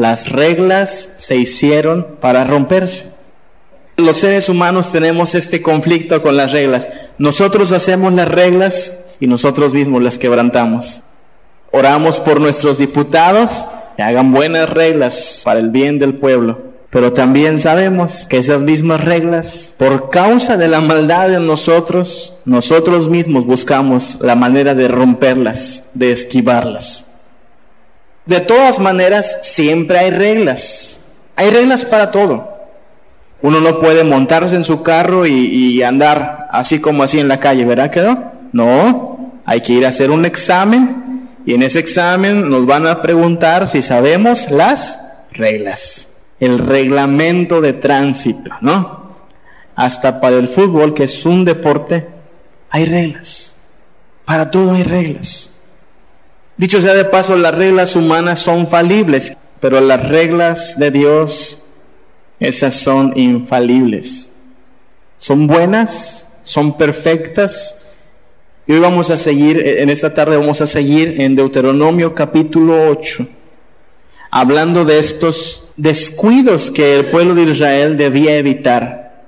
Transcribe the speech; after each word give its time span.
Las 0.00 0.30
reglas 0.30 1.12
se 1.16 1.36
hicieron 1.36 2.16
para 2.22 2.44
romperse. 2.44 3.10
Los 3.98 4.16
seres 4.16 4.48
humanos 4.48 4.90
tenemos 4.92 5.34
este 5.34 5.60
conflicto 5.60 6.22
con 6.22 6.38
las 6.38 6.52
reglas. 6.52 6.88
Nosotros 7.18 7.70
hacemos 7.70 8.14
las 8.14 8.26
reglas 8.26 8.96
y 9.20 9.26
nosotros 9.26 9.74
mismos 9.74 10.02
las 10.02 10.18
quebrantamos. 10.18 11.02
Oramos 11.70 12.18
por 12.18 12.40
nuestros 12.40 12.78
diputados 12.78 13.66
que 13.94 14.02
hagan 14.02 14.32
buenas 14.32 14.70
reglas 14.70 15.42
para 15.44 15.60
el 15.60 15.68
bien 15.68 15.98
del 15.98 16.14
pueblo. 16.14 16.62
Pero 16.88 17.12
también 17.12 17.60
sabemos 17.60 18.26
que 18.26 18.38
esas 18.38 18.62
mismas 18.62 19.04
reglas, 19.04 19.74
por 19.76 20.08
causa 20.08 20.56
de 20.56 20.68
la 20.68 20.80
maldad 20.80 21.28
de 21.28 21.40
nosotros, 21.40 22.38
nosotros 22.46 23.10
mismos 23.10 23.44
buscamos 23.44 24.16
la 24.22 24.34
manera 24.34 24.74
de 24.74 24.88
romperlas, 24.88 25.90
de 25.92 26.10
esquivarlas. 26.10 27.09
De 28.26 28.40
todas 28.40 28.78
maneras, 28.78 29.38
siempre 29.42 29.98
hay 29.98 30.10
reglas. 30.10 31.02
Hay 31.36 31.50
reglas 31.50 31.84
para 31.84 32.10
todo. 32.10 32.48
Uno 33.42 33.60
no 33.60 33.80
puede 33.80 34.04
montarse 34.04 34.56
en 34.56 34.64
su 34.64 34.82
carro 34.82 35.26
y, 35.26 35.82
andar 35.82 36.48
así 36.50 36.80
como 36.80 37.02
así 37.02 37.18
en 37.18 37.28
la 37.28 37.40
calle, 37.40 37.64
¿verdad 37.64 37.90
que 37.90 38.02
no? 38.02 38.32
No, 38.52 39.32
hay 39.46 39.62
que 39.62 39.72
ir 39.72 39.86
a 39.86 39.88
hacer 39.88 40.10
un 40.10 40.24
examen 40.24 41.28
y 41.46 41.54
en 41.54 41.62
ese 41.62 41.78
examen 41.78 42.50
nos 42.50 42.66
van 42.66 42.86
a 42.86 43.00
preguntar 43.00 43.68
si 43.68 43.80
sabemos 43.80 44.50
las 44.50 45.00
reglas 45.32 46.10
el 46.40 46.58
reglamento 46.58 47.60
de 47.60 47.74
tránsito, 47.74 48.50
¿no? 48.62 49.10
Hasta 49.76 50.20
para 50.20 50.36
el 50.36 50.48
fútbol, 50.48 50.94
que 50.94 51.04
es 51.04 51.26
un 51.26 51.44
deporte, 51.44 52.08
hay 52.70 52.86
reglas. 52.86 53.58
Para 54.24 54.50
todo 54.50 54.72
hay 54.72 54.82
reglas. 54.82 55.59
Dicho 56.60 56.78
sea 56.82 56.92
de 56.92 57.06
paso, 57.06 57.36
las 57.36 57.54
reglas 57.54 57.96
humanas 57.96 58.38
son 58.40 58.68
falibles, 58.68 59.32
pero 59.60 59.80
las 59.80 60.06
reglas 60.06 60.78
de 60.78 60.90
Dios, 60.90 61.62
esas 62.38 62.74
son 62.74 63.14
infalibles. 63.16 64.34
Son 65.16 65.46
buenas, 65.46 66.28
son 66.42 66.76
perfectas. 66.76 67.92
Y 68.66 68.74
hoy 68.74 68.80
vamos 68.80 69.08
a 69.08 69.16
seguir, 69.16 69.66
en 69.66 69.88
esta 69.88 70.12
tarde 70.12 70.36
vamos 70.36 70.60
a 70.60 70.66
seguir 70.66 71.22
en 71.22 71.34
Deuteronomio 71.34 72.14
capítulo 72.14 72.90
8 72.90 73.26
hablando 74.30 74.84
de 74.84 74.98
estos 74.98 75.64
descuidos 75.78 76.70
que 76.70 76.94
el 76.94 77.06
pueblo 77.06 77.34
de 77.36 77.50
Israel 77.50 77.96
debía 77.96 78.36
evitar, 78.36 79.24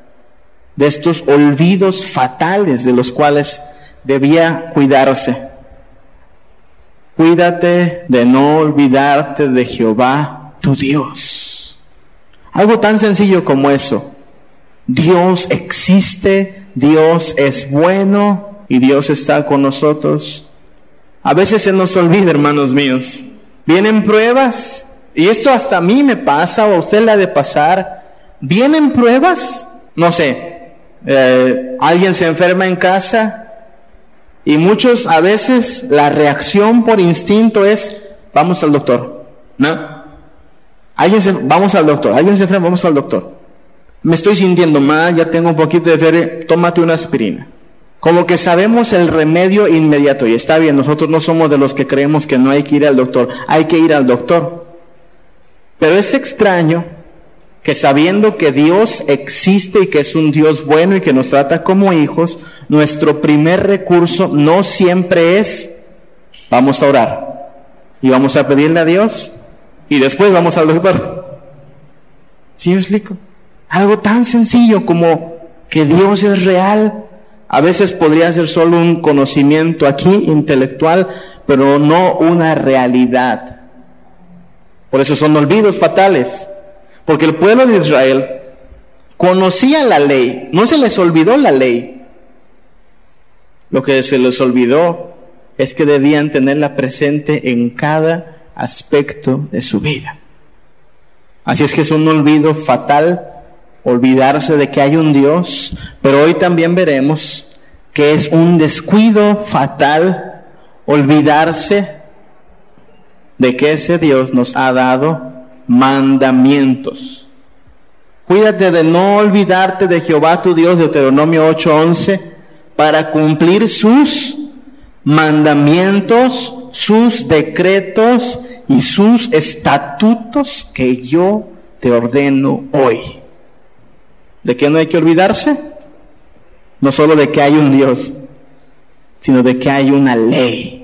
de 0.76 0.86
estos 0.86 1.24
olvidos 1.26 2.04
fatales 2.04 2.84
de 2.84 2.92
los 2.92 3.10
cuales 3.10 3.62
debía 4.04 4.70
cuidarse. 4.74 5.51
Cuídate 7.22 8.04
de 8.08 8.26
no 8.26 8.56
olvidarte 8.58 9.46
de 9.46 9.64
Jehová, 9.64 10.54
tu 10.60 10.74
Dios. 10.74 11.78
Algo 12.52 12.80
tan 12.80 12.98
sencillo 12.98 13.44
como 13.44 13.70
eso. 13.70 14.12
Dios 14.88 15.46
existe, 15.48 16.64
Dios 16.74 17.36
es 17.38 17.70
bueno 17.70 18.64
y 18.68 18.80
Dios 18.80 19.08
está 19.08 19.46
con 19.46 19.62
nosotros. 19.62 20.50
A 21.22 21.32
veces 21.32 21.62
se 21.62 21.72
nos 21.72 21.96
olvida, 21.96 22.28
hermanos 22.32 22.72
míos. 22.72 23.26
Vienen 23.66 24.02
pruebas 24.02 24.88
y 25.14 25.28
esto 25.28 25.50
hasta 25.50 25.76
a 25.76 25.80
mí 25.80 26.02
me 26.02 26.16
pasa 26.16 26.66
o 26.66 26.74
a 26.74 26.78
usted 26.80 27.04
le 27.04 27.12
ha 27.12 27.16
de 27.16 27.28
pasar. 27.28 28.02
¿Vienen 28.40 28.90
pruebas? 28.90 29.68
No 29.94 30.10
sé, 30.10 30.72
eh, 31.06 31.76
alguien 31.78 32.14
se 32.14 32.26
enferma 32.26 32.66
en 32.66 32.74
casa 32.74 33.41
y 34.44 34.56
muchos 34.56 35.06
a 35.06 35.20
veces 35.20 35.86
la 35.88 36.10
reacción 36.10 36.84
por 36.84 37.00
instinto 37.00 37.64
es 37.64 38.14
vamos 38.34 38.62
al 38.62 38.72
doctor, 38.72 39.24
¿no? 39.58 40.02
Alguien 40.96 41.20
se, 41.20 41.32
vamos 41.32 41.74
al 41.74 41.86
doctor, 41.86 42.12
alguien 42.14 42.36
se 42.36 42.44
enferma, 42.44 42.64
vamos 42.64 42.84
al 42.84 42.94
doctor. 42.94 43.32
Me 44.02 44.14
estoy 44.14 44.34
sintiendo 44.36 44.80
mal, 44.80 45.14
ya 45.14 45.30
tengo 45.30 45.50
un 45.50 45.56
poquito 45.56 45.90
de 45.90 45.98
fiebre, 45.98 46.26
tómate 46.44 46.80
una 46.80 46.94
aspirina. 46.94 47.48
Como 48.00 48.26
que 48.26 48.36
sabemos 48.36 48.92
el 48.92 49.06
remedio 49.08 49.68
inmediato 49.68 50.26
y 50.26 50.34
está 50.34 50.58
bien, 50.58 50.76
nosotros 50.76 51.08
no 51.08 51.20
somos 51.20 51.48
de 51.48 51.58
los 51.58 51.72
que 51.72 51.86
creemos 51.86 52.26
que 52.26 52.36
no 52.36 52.50
hay 52.50 52.64
que 52.64 52.76
ir 52.76 52.86
al 52.86 52.96
doctor, 52.96 53.28
hay 53.46 53.66
que 53.66 53.78
ir 53.78 53.94
al 53.94 54.06
doctor. 54.06 54.66
Pero 55.78 55.94
es 55.94 56.12
extraño 56.14 56.84
que 57.62 57.74
sabiendo 57.74 58.36
que 58.36 58.50
Dios 58.50 59.04
existe 59.06 59.84
y 59.84 59.86
que 59.86 60.00
es 60.00 60.16
un 60.16 60.32
Dios 60.32 60.66
bueno 60.66 60.96
y 60.96 61.00
que 61.00 61.12
nos 61.12 61.28
trata 61.28 61.62
como 61.62 61.92
hijos, 61.92 62.40
nuestro 62.68 63.20
primer 63.20 63.66
recurso 63.66 64.28
no 64.28 64.62
siempre 64.62 65.38
es 65.38 65.76
vamos 66.50 66.82
a 66.82 66.88
orar 66.88 67.52
y 68.02 68.10
vamos 68.10 68.36
a 68.36 68.46
pedirle 68.48 68.80
a 68.80 68.84
Dios 68.84 69.38
y 69.88 70.00
después 70.00 70.32
vamos 70.32 70.56
al 70.56 70.66
doctor. 70.66 71.40
¿Sí 72.56 72.70
me 72.70 72.76
explico? 72.76 73.16
Algo 73.68 74.00
tan 74.00 74.24
sencillo 74.24 74.84
como 74.84 75.36
que 75.68 75.84
Dios 75.84 76.22
es 76.24 76.44
real. 76.44 77.06
A 77.48 77.60
veces 77.60 77.92
podría 77.92 78.32
ser 78.32 78.48
solo 78.48 78.76
un 78.76 79.00
conocimiento 79.00 79.86
aquí 79.86 80.10
intelectual, 80.26 81.08
pero 81.46 81.78
no 81.78 82.14
una 82.14 82.54
realidad. 82.54 83.60
Por 84.90 85.00
eso 85.00 85.16
son 85.16 85.36
olvidos 85.36 85.78
fatales. 85.78 86.50
Porque 87.04 87.24
el 87.24 87.36
pueblo 87.36 87.66
de 87.66 87.78
Israel 87.78 88.26
conocía 89.16 89.84
la 89.84 89.98
ley, 89.98 90.48
no 90.52 90.66
se 90.66 90.78
les 90.78 90.98
olvidó 90.98 91.36
la 91.36 91.50
ley. 91.50 92.02
Lo 93.70 93.82
que 93.82 94.02
se 94.02 94.18
les 94.18 94.40
olvidó 94.40 95.14
es 95.58 95.74
que 95.74 95.86
debían 95.86 96.30
tenerla 96.30 96.76
presente 96.76 97.50
en 97.50 97.70
cada 97.70 98.42
aspecto 98.54 99.48
de 99.50 99.62
su 99.62 99.80
vida. 99.80 100.18
Así 101.44 101.64
es 101.64 101.74
que 101.74 101.80
es 101.80 101.90
un 101.90 102.06
olvido 102.06 102.54
fatal 102.54 103.28
olvidarse 103.84 104.56
de 104.56 104.70
que 104.70 104.80
hay 104.80 104.96
un 104.96 105.12
Dios, 105.12 105.76
pero 106.00 106.22
hoy 106.22 106.34
también 106.34 106.74
veremos 106.74 107.58
que 107.92 108.12
es 108.12 108.28
un 108.28 108.58
descuido 108.58 109.36
fatal 109.36 110.44
olvidarse 110.86 111.96
de 113.38 113.56
que 113.56 113.72
ese 113.72 113.98
Dios 113.98 114.32
nos 114.32 114.56
ha 114.56 114.72
dado 114.72 115.41
mandamientos. 115.66 117.26
Cuídate 118.26 118.70
de 118.70 118.84
no 118.84 119.16
olvidarte 119.16 119.86
de 119.86 120.00
Jehová 120.00 120.40
tu 120.40 120.54
Dios, 120.54 120.78
Deuteronomio 120.78 121.48
8:11, 121.48 122.20
para 122.76 123.10
cumplir 123.10 123.68
sus 123.68 124.38
mandamientos, 125.04 126.54
sus 126.72 127.28
decretos 127.28 128.40
y 128.68 128.80
sus 128.80 129.32
estatutos 129.32 130.70
que 130.72 131.02
yo 131.02 131.48
te 131.80 131.90
ordeno 131.90 132.64
hoy. 132.72 133.20
¿De 134.42 134.56
qué 134.56 134.70
no 134.70 134.78
hay 134.78 134.86
que 134.86 134.96
olvidarse? 134.96 135.72
No 136.80 136.90
solo 136.90 137.14
de 137.16 137.30
que 137.30 137.42
hay 137.42 137.54
un 137.54 137.70
Dios, 137.70 138.14
sino 139.18 139.42
de 139.42 139.58
que 139.58 139.70
hay 139.70 139.90
una 139.90 140.16
ley 140.16 140.81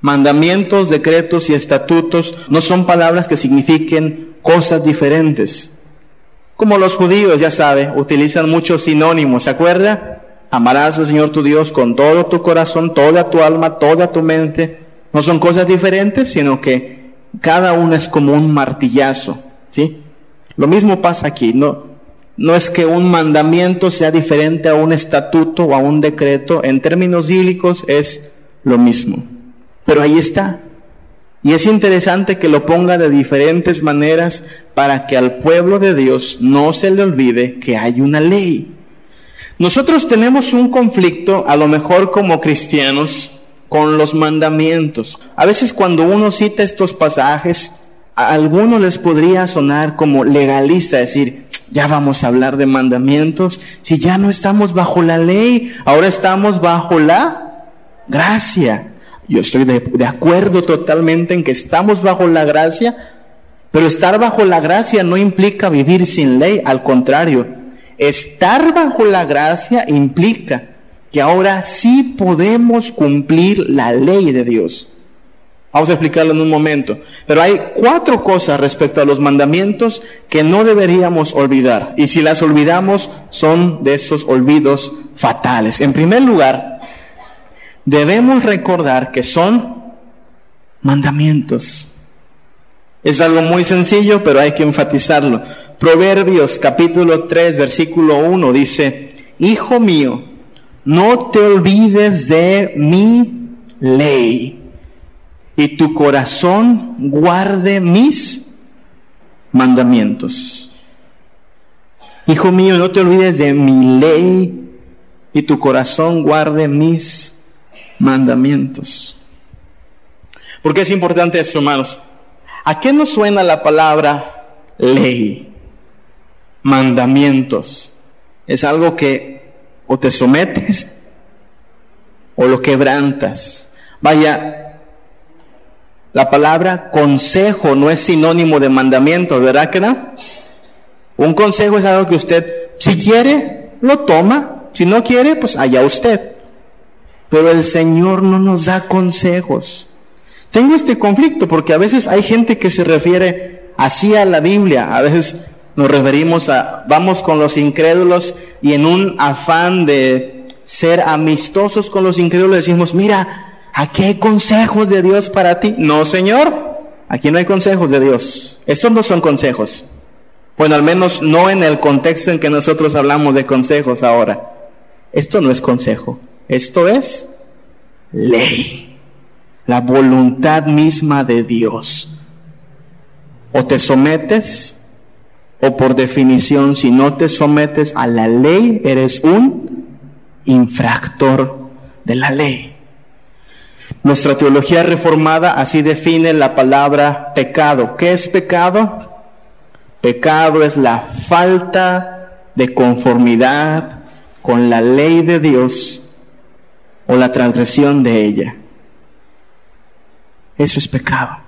Mandamientos, 0.00 0.88
decretos 0.88 1.50
y 1.50 1.54
estatutos 1.54 2.48
no 2.48 2.60
son 2.60 2.86
palabras 2.86 3.28
que 3.28 3.36
signifiquen 3.36 4.34
cosas 4.42 4.82
diferentes. 4.82 5.78
Como 6.56 6.78
los 6.78 6.96
judíos, 6.96 7.40
ya 7.40 7.50
sabe, 7.50 7.92
utilizan 7.96 8.48
muchos 8.48 8.82
sinónimos, 8.82 9.44
¿se 9.44 9.50
acuerda? 9.50 10.22
Amarás 10.50 10.98
al 10.98 11.06
Señor 11.06 11.30
tu 11.30 11.42
Dios 11.42 11.70
con 11.70 11.96
todo 11.96 12.26
tu 12.26 12.42
corazón, 12.42 12.94
toda 12.94 13.30
tu 13.30 13.42
alma, 13.42 13.78
toda 13.78 14.10
tu 14.10 14.22
mente. 14.22 14.80
No 15.12 15.22
son 15.22 15.38
cosas 15.38 15.66
diferentes, 15.66 16.32
sino 16.32 16.60
que 16.60 17.12
cada 17.40 17.72
una 17.72 17.96
es 17.96 18.08
como 18.08 18.32
un 18.32 18.50
martillazo, 18.52 19.42
¿sí? 19.68 20.02
Lo 20.56 20.66
mismo 20.66 21.00
pasa 21.00 21.28
aquí, 21.28 21.52
no, 21.54 21.84
no 22.36 22.54
es 22.54 22.70
que 22.70 22.86
un 22.86 23.10
mandamiento 23.10 23.90
sea 23.90 24.10
diferente 24.10 24.68
a 24.68 24.74
un 24.74 24.92
estatuto 24.92 25.64
o 25.64 25.74
a 25.74 25.78
un 25.78 26.00
decreto, 26.00 26.64
en 26.64 26.80
términos 26.80 27.26
bíblicos 27.26 27.84
es 27.86 28.32
lo 28.64 28.78
mismo. 28.78 29.22
Pero 29.90 30.02
ahí 30.02 30.18
está. 30.18 30.60
Y 31.42 31.52
es 31.52 31.66
interesante 31.66 32.38
que 32.38 32.48
lo 32.48 32.64
ponga 32.64 32.96
de 32.96 33.10
diferentes 33.10 33.82
maneras 33.82 34.44
para 34.72 35.08
que 35.08 35.16
al 35.16 35.38
pueblo 35.38 35.80
de 35.80 35.96
Dios 35.96 36.38
no 36.40 36.72
se 36.72 36.92
le 36.92 37.02
olvide 37.02 37.58
que 37.58 37.76
hay 37.76 38.00
una 38.00 38.20
ley. 38.20 38.72
Nosotros 39.58 40.06
tenemos 40.06 40.52
un 40.52 40.70
conflicto, 40.70 41.44
a 41.44 41.56
lo 41.56 41.66
mejor 41.66 42.12
como 42.12 42.40
cristianos, 42.40 43.32
con 43.68 43.98
los 43.98 44.14
mandamientos. 44.14 45.18
A 45.34 45.44
veces 45.44 45.72
cuando 45.74 46.04
uno 46.04 46.30
cita 46.30 46.62
estos 46.62 46.94
pasajes, 46.94 47.72
a 48.14 48.28
algunos 48.28 48.80
les 48.80 48.96
podría 48.96 49.48
sonar 49.48 49.96
como 49.96 50.24
legalista, 50.24 50.98
decir, 50.98 51.46
ya 51.68 51.88
vamos 51.88 52.22
a 52.22 52.28
hablar 52.28 52.56
de 52.58 52.66
mandamientos, 52.66 53.60
si 53.82 53.98
ya 53.98 54.18
no 54.18 54.30
estamos 54.30 54.72
bajo 54.72 55.02
la 55.02 55.18
ley, 55.18 55.72
ahora 55.84 56.06
estamos 56.06 56.60
bajo 56.60 57.00
la 57.00 57.64
gracia. 58.06 58.86
Yo 59.30 59.40
estoy 59.40 59.62
de, 59.64 60.04
acuerdo 60.04 60.64
totalmente 60.64 61.34
en 61.34 61.44
que 61.44 61.52
estamos 61.52 62.02
bajo 62.02 62.26
la 62.26 62.44
gracia, 62.44 62.96
pero 63.70 63.86
estar 63.86 64.18
bajo 64.18 64.44
la 64.44 64.58
gracia 64.58 65.04
no 65.04 65.16
implica 65.16 65.68
vivir 65.68 66.04
sin 66.04 66.40
ley, 66.40 66.60
al 66.64 66.82
contrario, 66.82 67.46
estar 67.96 68.74
bajo 68.74 69.04
la 69.04 69.26
gracia 69.26 69.84
implica 69.86 70.70
que 71.12 71.20
ahora 71.20 71.62
sí 71.62 72.16
podemos 72.18 72.90
cumplir 72.90 73.70
la 73.70 73.92
ley 73.92 74.32
de 74.32 74.42
Dios. 74.42 74.88
Vamos 75.72 75.90
a 75.90 75.92
explicarlo 75.92 76.32
en 76.32 76.40
un 76.40 76.50
momento. 76.50 76.98
Pero 77.28 77.40
hay 77.40 77.56
cuatro 77.76 78.24
cosas 78.24 78.58
respecto 78.58 79.00
a 79.00 79.04
los 79.04 79.20
mandamientos 79.20 80.02
que 80.28 80.42
no 80.42 80.64
deberíamos 80.64 81.36
olvidar. 81.36 81.94
Y 81.96 82.08
si 82.08 82.22
las 82.22 82.42
olvidamos, 82.42 83.12
son 83.30 83.84
de 83.84 83.94
esos 83.94 84.24
olvidos 84.24 84.92
fatales. 85.14 85.80
En 85.80 85.92
primer 85.92 86.22
lugar, 86.22 86.79
debemos 87.84 88.44
recordar 88.44 89.10
que 89.10 89.22
son 89.22 89.80
mandamientos. 90.82 91.92
Es 93.02 93.20
algo 93.20 93.42
muy 93.42 93.64
sencillo, 93.64 94.22
pero 94.22 94.40
hay 94.40 94.52
que 94.52 94.62
enfatizarlo. 94.62 95.42
Proverbios 95.78 96.58
capítulo 96.58 97.24
3, 97.24 97.56
versículo 97.56 98.18
1 98.18 98.52
dice, 98.52 99.12
Hijo 99.38 99.80
mío, 99.80 100.22
no 100.84 101.30
te 101.30 101.38
olvides 101.38 102.28
de 102.28 102.74
mi 102.76 103.56
ley 103.80 104.60
y 105.56 105.76
tu 105.76 105.94
corazón 105.94 106.96
guarde 107.10 107.80
mis 107.80 108.54
mandamientos. 109.52 110.72
Hijo 112.26 112.52
mío, 112.52 112.78
no 112.78 112.90
te 112.90 113.00
olvides 113.00 113.38
de 113.38 113.54
mi 113.54 113.98
ley 113.98 114.70
y 115.32 115.42
tu 115.42 115.58
corazón 115.58 116.22
guarde 116.22 116.68
mis 116.68 117.39
mandamientos. 118.00 119.18
¿Por 120.62 120.74
qué 120.74 120.80
es 120.80 120.90
importante 120.90 121.38
esto, 121.38 121.58
hermanos? 121.58 122.00
¿A 122.64 122.80
qué 122.80 122.92
nos 122.92 123.10
suena 123.10 123.44
la 123.44 123.62
palabra 123.62 124.56
ley? 124.78 125.54
Mandamientos. 126.62 127.94
Es 128.46 128.64
algo 128.64 128.96
que 128.96 129.52
o 129.86 129.98
te 129.98 130.10
sometes 130.10 130.98
o 132.36 132.46
lo 132.46 132.60
quebrantas. 132.60 133.72
Vaya, 134.00 134.78
la 136.12 136.28
palabra 136.28 136.90
consejo 136.90 137.76
no 137.76 137.90
es 137.90 138.00
sinónimo 138.00 138.58
de 138.58 138.68
mandamiento, 138.68 139.40
¿verdad 139.40 139.70
que 139.70 139.80
no? 139.80 140.14
Un 141.16 141.34
consejo 141.34 141.78
es 141.78 141.84
algo 141.84 142.08
que 142.08 142.14
usted, 142.16 142.70
si 142.78 142.98
quiere, 142.98 143.72
lo 143.80 144.00
toma. 144.00 144.56
Si 144.72 144.86
no 144.86 145.02
quiere, 145.02 145.36
pues 145.36 145.56
allá 145.56 145.82
usted. 145.82 146.29
Pero 147.30 147.50
el 147.50 147.64
Señor 147.64 148.22
no 148.22 148.38
nos 148.38 148.66
da 148.66 148.88
consejos. 148.88 149.88
Tengo 150.50 150.74
este 150.74 150.98
conflicto 150.98 151.48
porque 151.48 151.72
a 151.72 151.78
veces 151.78 152.08
hay 152.08 152.22
gente 152.22 152.58
que 152.58 152.70
se 152.70 152.84
refiere 152.84 153.72
así 153.76 154.14
a 154.16 154.24
la 154.24 154.40
Biblia. 154.40 154.94
A 154.96 155.00
veces 155.00 155.46
nos 155.76 155.90
referimos 155.90 156.48
a, 156.48 156.84
vamos 156.88 157.22
con 157.22 157.38
los 157.38 157.56
incrédulos 157.56 158.34
y 158.60 158.74
en 158.74 158.84
un 158.84 159.16
afán 159.18 159.86
de 159.86 160.44
ser 160.64 161.00
amistosos 161.00 161.88
con 161.88 162.04
los 162.04 162.18
incrédulos 162.18 162.56
decimos, 162.56 162.94
mira, 162.94 163.46
Aquí 163.72 164.02
hay 164.02 164.14
consejos 164.16 164.88
de 164.88 165.02
Dios 165.02 165.28
para 165.28 165.60
ti. 165.60 165.74
No, 165.78 166.04
Señor, 166.04 166.52
aquí 167.08 167.30
no 167.30 167.38
hay 167.38 167.44
consejos 167.44 167.90
de 167.90 168.00
Dios. 168.00 168.62
Estos 168.66 168.90
no 168.90 169.02
son 169.02 169.20
consejos. 169.20 169.86
Bueno, 170.58 170.74
al 170.74 170.82
menos 170.82 171.22
no 171.22 171.48
en 171.48 171.62
el 171.62 171.80
contexto 171.80 172.30
en 172.30 172.38
que 172.38 172.50
nosotros 172.50 172.94
hablamos 172.94 173.34
de 173.34 173.46
consejos 173.46 174.02
ahora. 174.02 174.52
Esto 175.12 175.40
no 175.40 175.50
es 175.50 175.60
consejo. 175.60 176.18
Esto 176.50 176.88
es 176.88 177.28
ley. 178.10 178.98
La 179.66 179.82
voluntad 179.82 180.66
misma 180.66 181.22
de 181.22 181.44
Dios. 181.44 182.18
O 183.52 183.64
te 183.66 183.78
sometes, 183.78 184.84
o 185.60 185.76
por 185.76 185.94
definición, 185.94 186.74
si 186.74 186.90
no 186.90 187.14
te 187.14 187.28
sometes 187.28 187.94
a 187.94 188.08
la 188.08 188.26
ley, 188.26 188.82
eres 188.84 189.20
un 189.20 189.86
infractor 190.44 191.70
de 192.04 192.16
la 192.16 192.32
ley. 192.32 192.74
Nuestra 194.02 194.36
teología 194.36 194.82
reformada 194.82 195.52
así 195.52 195.82
define 195.82 196.32
la 196.32 196.56
palabra 196.56 197.32
pecado. 197.32 197.96
¿Qué 197.96 198.10
es 198.10 198.28
pecado? 198.28 199.22
Pecado 200.00 200.64
es 200.64 200.76
la 200.76 201.10
falta 201.28 202.42
de 202.56 202.74
conformidad 202.74 204.00
con 204.42 204.68
la 204.68 204.80
ley 204.80 205.22
de 205.22 205.38
Dios 205.38 206.09
o 207.10 207.16
la 207.16 207.32
transgresión 207.32 208.04
de 208.04 208.24
ella. 208.24 208.56
Eso 210.56 210.78
es 210.78 210.86
pecado. 210.86 211.38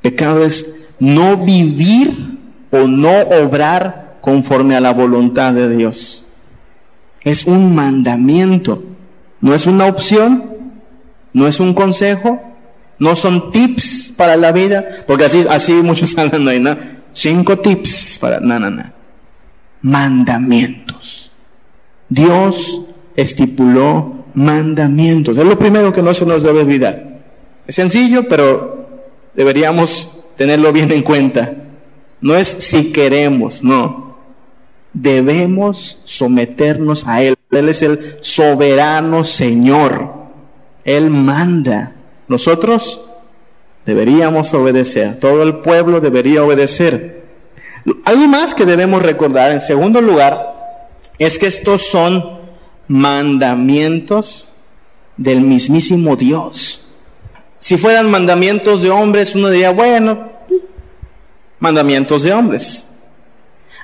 Pecado 0.00 0.42
es 0.42 0.76
no 0.98 1.36
vivir 1.36 2.38
o 2.70 2.86
no 2.86 3.20
obrar 3.20 4.16
conforme 4.22 4.74
a 4.74 4.80
la 4.80 4.94
voluntad 4.94 5.52
de 5.52 5.68
Dios. 5.68 6.26
Es 7.20 7.44
un 7.44 7.74
mandamiento, 7.74 8.82
no 9.42 9.54
es 9.54 9.66
una 9.66 9.86
opción, 9.86 10.56
no 11.34 11.46
es 11.46 11.60
un 11.60 11.74
consejo, 11.74 12.40
no 12.98 13.14
son 13.14 13.50
tips 13.50 14.14
para 14.16 14.36
la 14.36 14.52
vida, 14.52 14.86
porque 15.06 15.26
así, 15.26 15.44
así 15.50 15.74
muchos 15.74 16.16
hablan 16.18 16.48
hoy, 16.48 16.60
¿no? 16.60 16.78
Cinco 17.12 17.58
tips 17.58 18.18
para, 18.18 18.40
no, 18.40 18.58
no, 18.58 18.70
no. 18.70 18.90
Mandamientos. 19.82 21.30
Dios 22.08 22.86
estipuló 23.16 24.15
mandamientos. 24.36 25.38
Es 25.38 25.44
lo 25.44 25.58
primero 25.58 25.90
que 25.90 26.02
no 26.02 26.14
se 26.14 26.26
nos 26.26 26.42
debe 26.42 26.60
olvidar. 26.60 27.22
Es 27.66 27.74
sencillo, 27.74 28.28
pero 28.28 28.86
deberíamos 29.34 30.22
tenerlo 30.36 30.72
bien 30.72 30.92
en 30.92 31.02
cuenta. 31.02 31.52
No 32.20 32.36
es 32.36 32.46
si 32.46 32.92
queremos, 32.92 33.64
no. 33.64 34.16
Debemos 34.92 36.00
someternos 36.04 37.06
a 37.06 37.22
Él. 37.22 37.34
Él 37.50 37.68
es 37.68 37.82
el 37.82 37.98
soberano 38.20 39.24
Señor. 39.24 40.12
Él 40.84 41.10
manda. 41.10 41.94
Nosotros 42.28 43.08
deberíamos 43.86 44.52
obedecer. 44.52 45.18
Todo 45.18 45.42
el 45.42 45.56
pueblo 45.56 46.00
debería 46.00 46.44
obedecer. 46.44 47.24
Algo 48.04 48.26
más 48.26 48.54
que 48.54 48.66
debemos 48.66 49.02
recordar, 49.02 49.52
en 49.52 49.60
segundo 49.60 50.00
lugar, 50.00 50.56
es 51.18 51.38
que 51.38 51.46
estos 51.46 51.86
son 51.86 52.36
mandamientos 52.88 54.48
del 55.16 55.40
mismísimo 55.40 56.16
Dios. 56.16 56.86
Si 57.58 57.76
fueran 57.76 58.10
mandamientos 58.10 58.82
de 58.82 58.90
hombres, 58.90 59.34
uno 59.34 59.50
diría, 59.50 59.70
bueno, 59.70 60.30
pues, 60.48 60.66
mandamientos 61.58 62.22
de 62.22 62.32
hombres. 62.32 62.92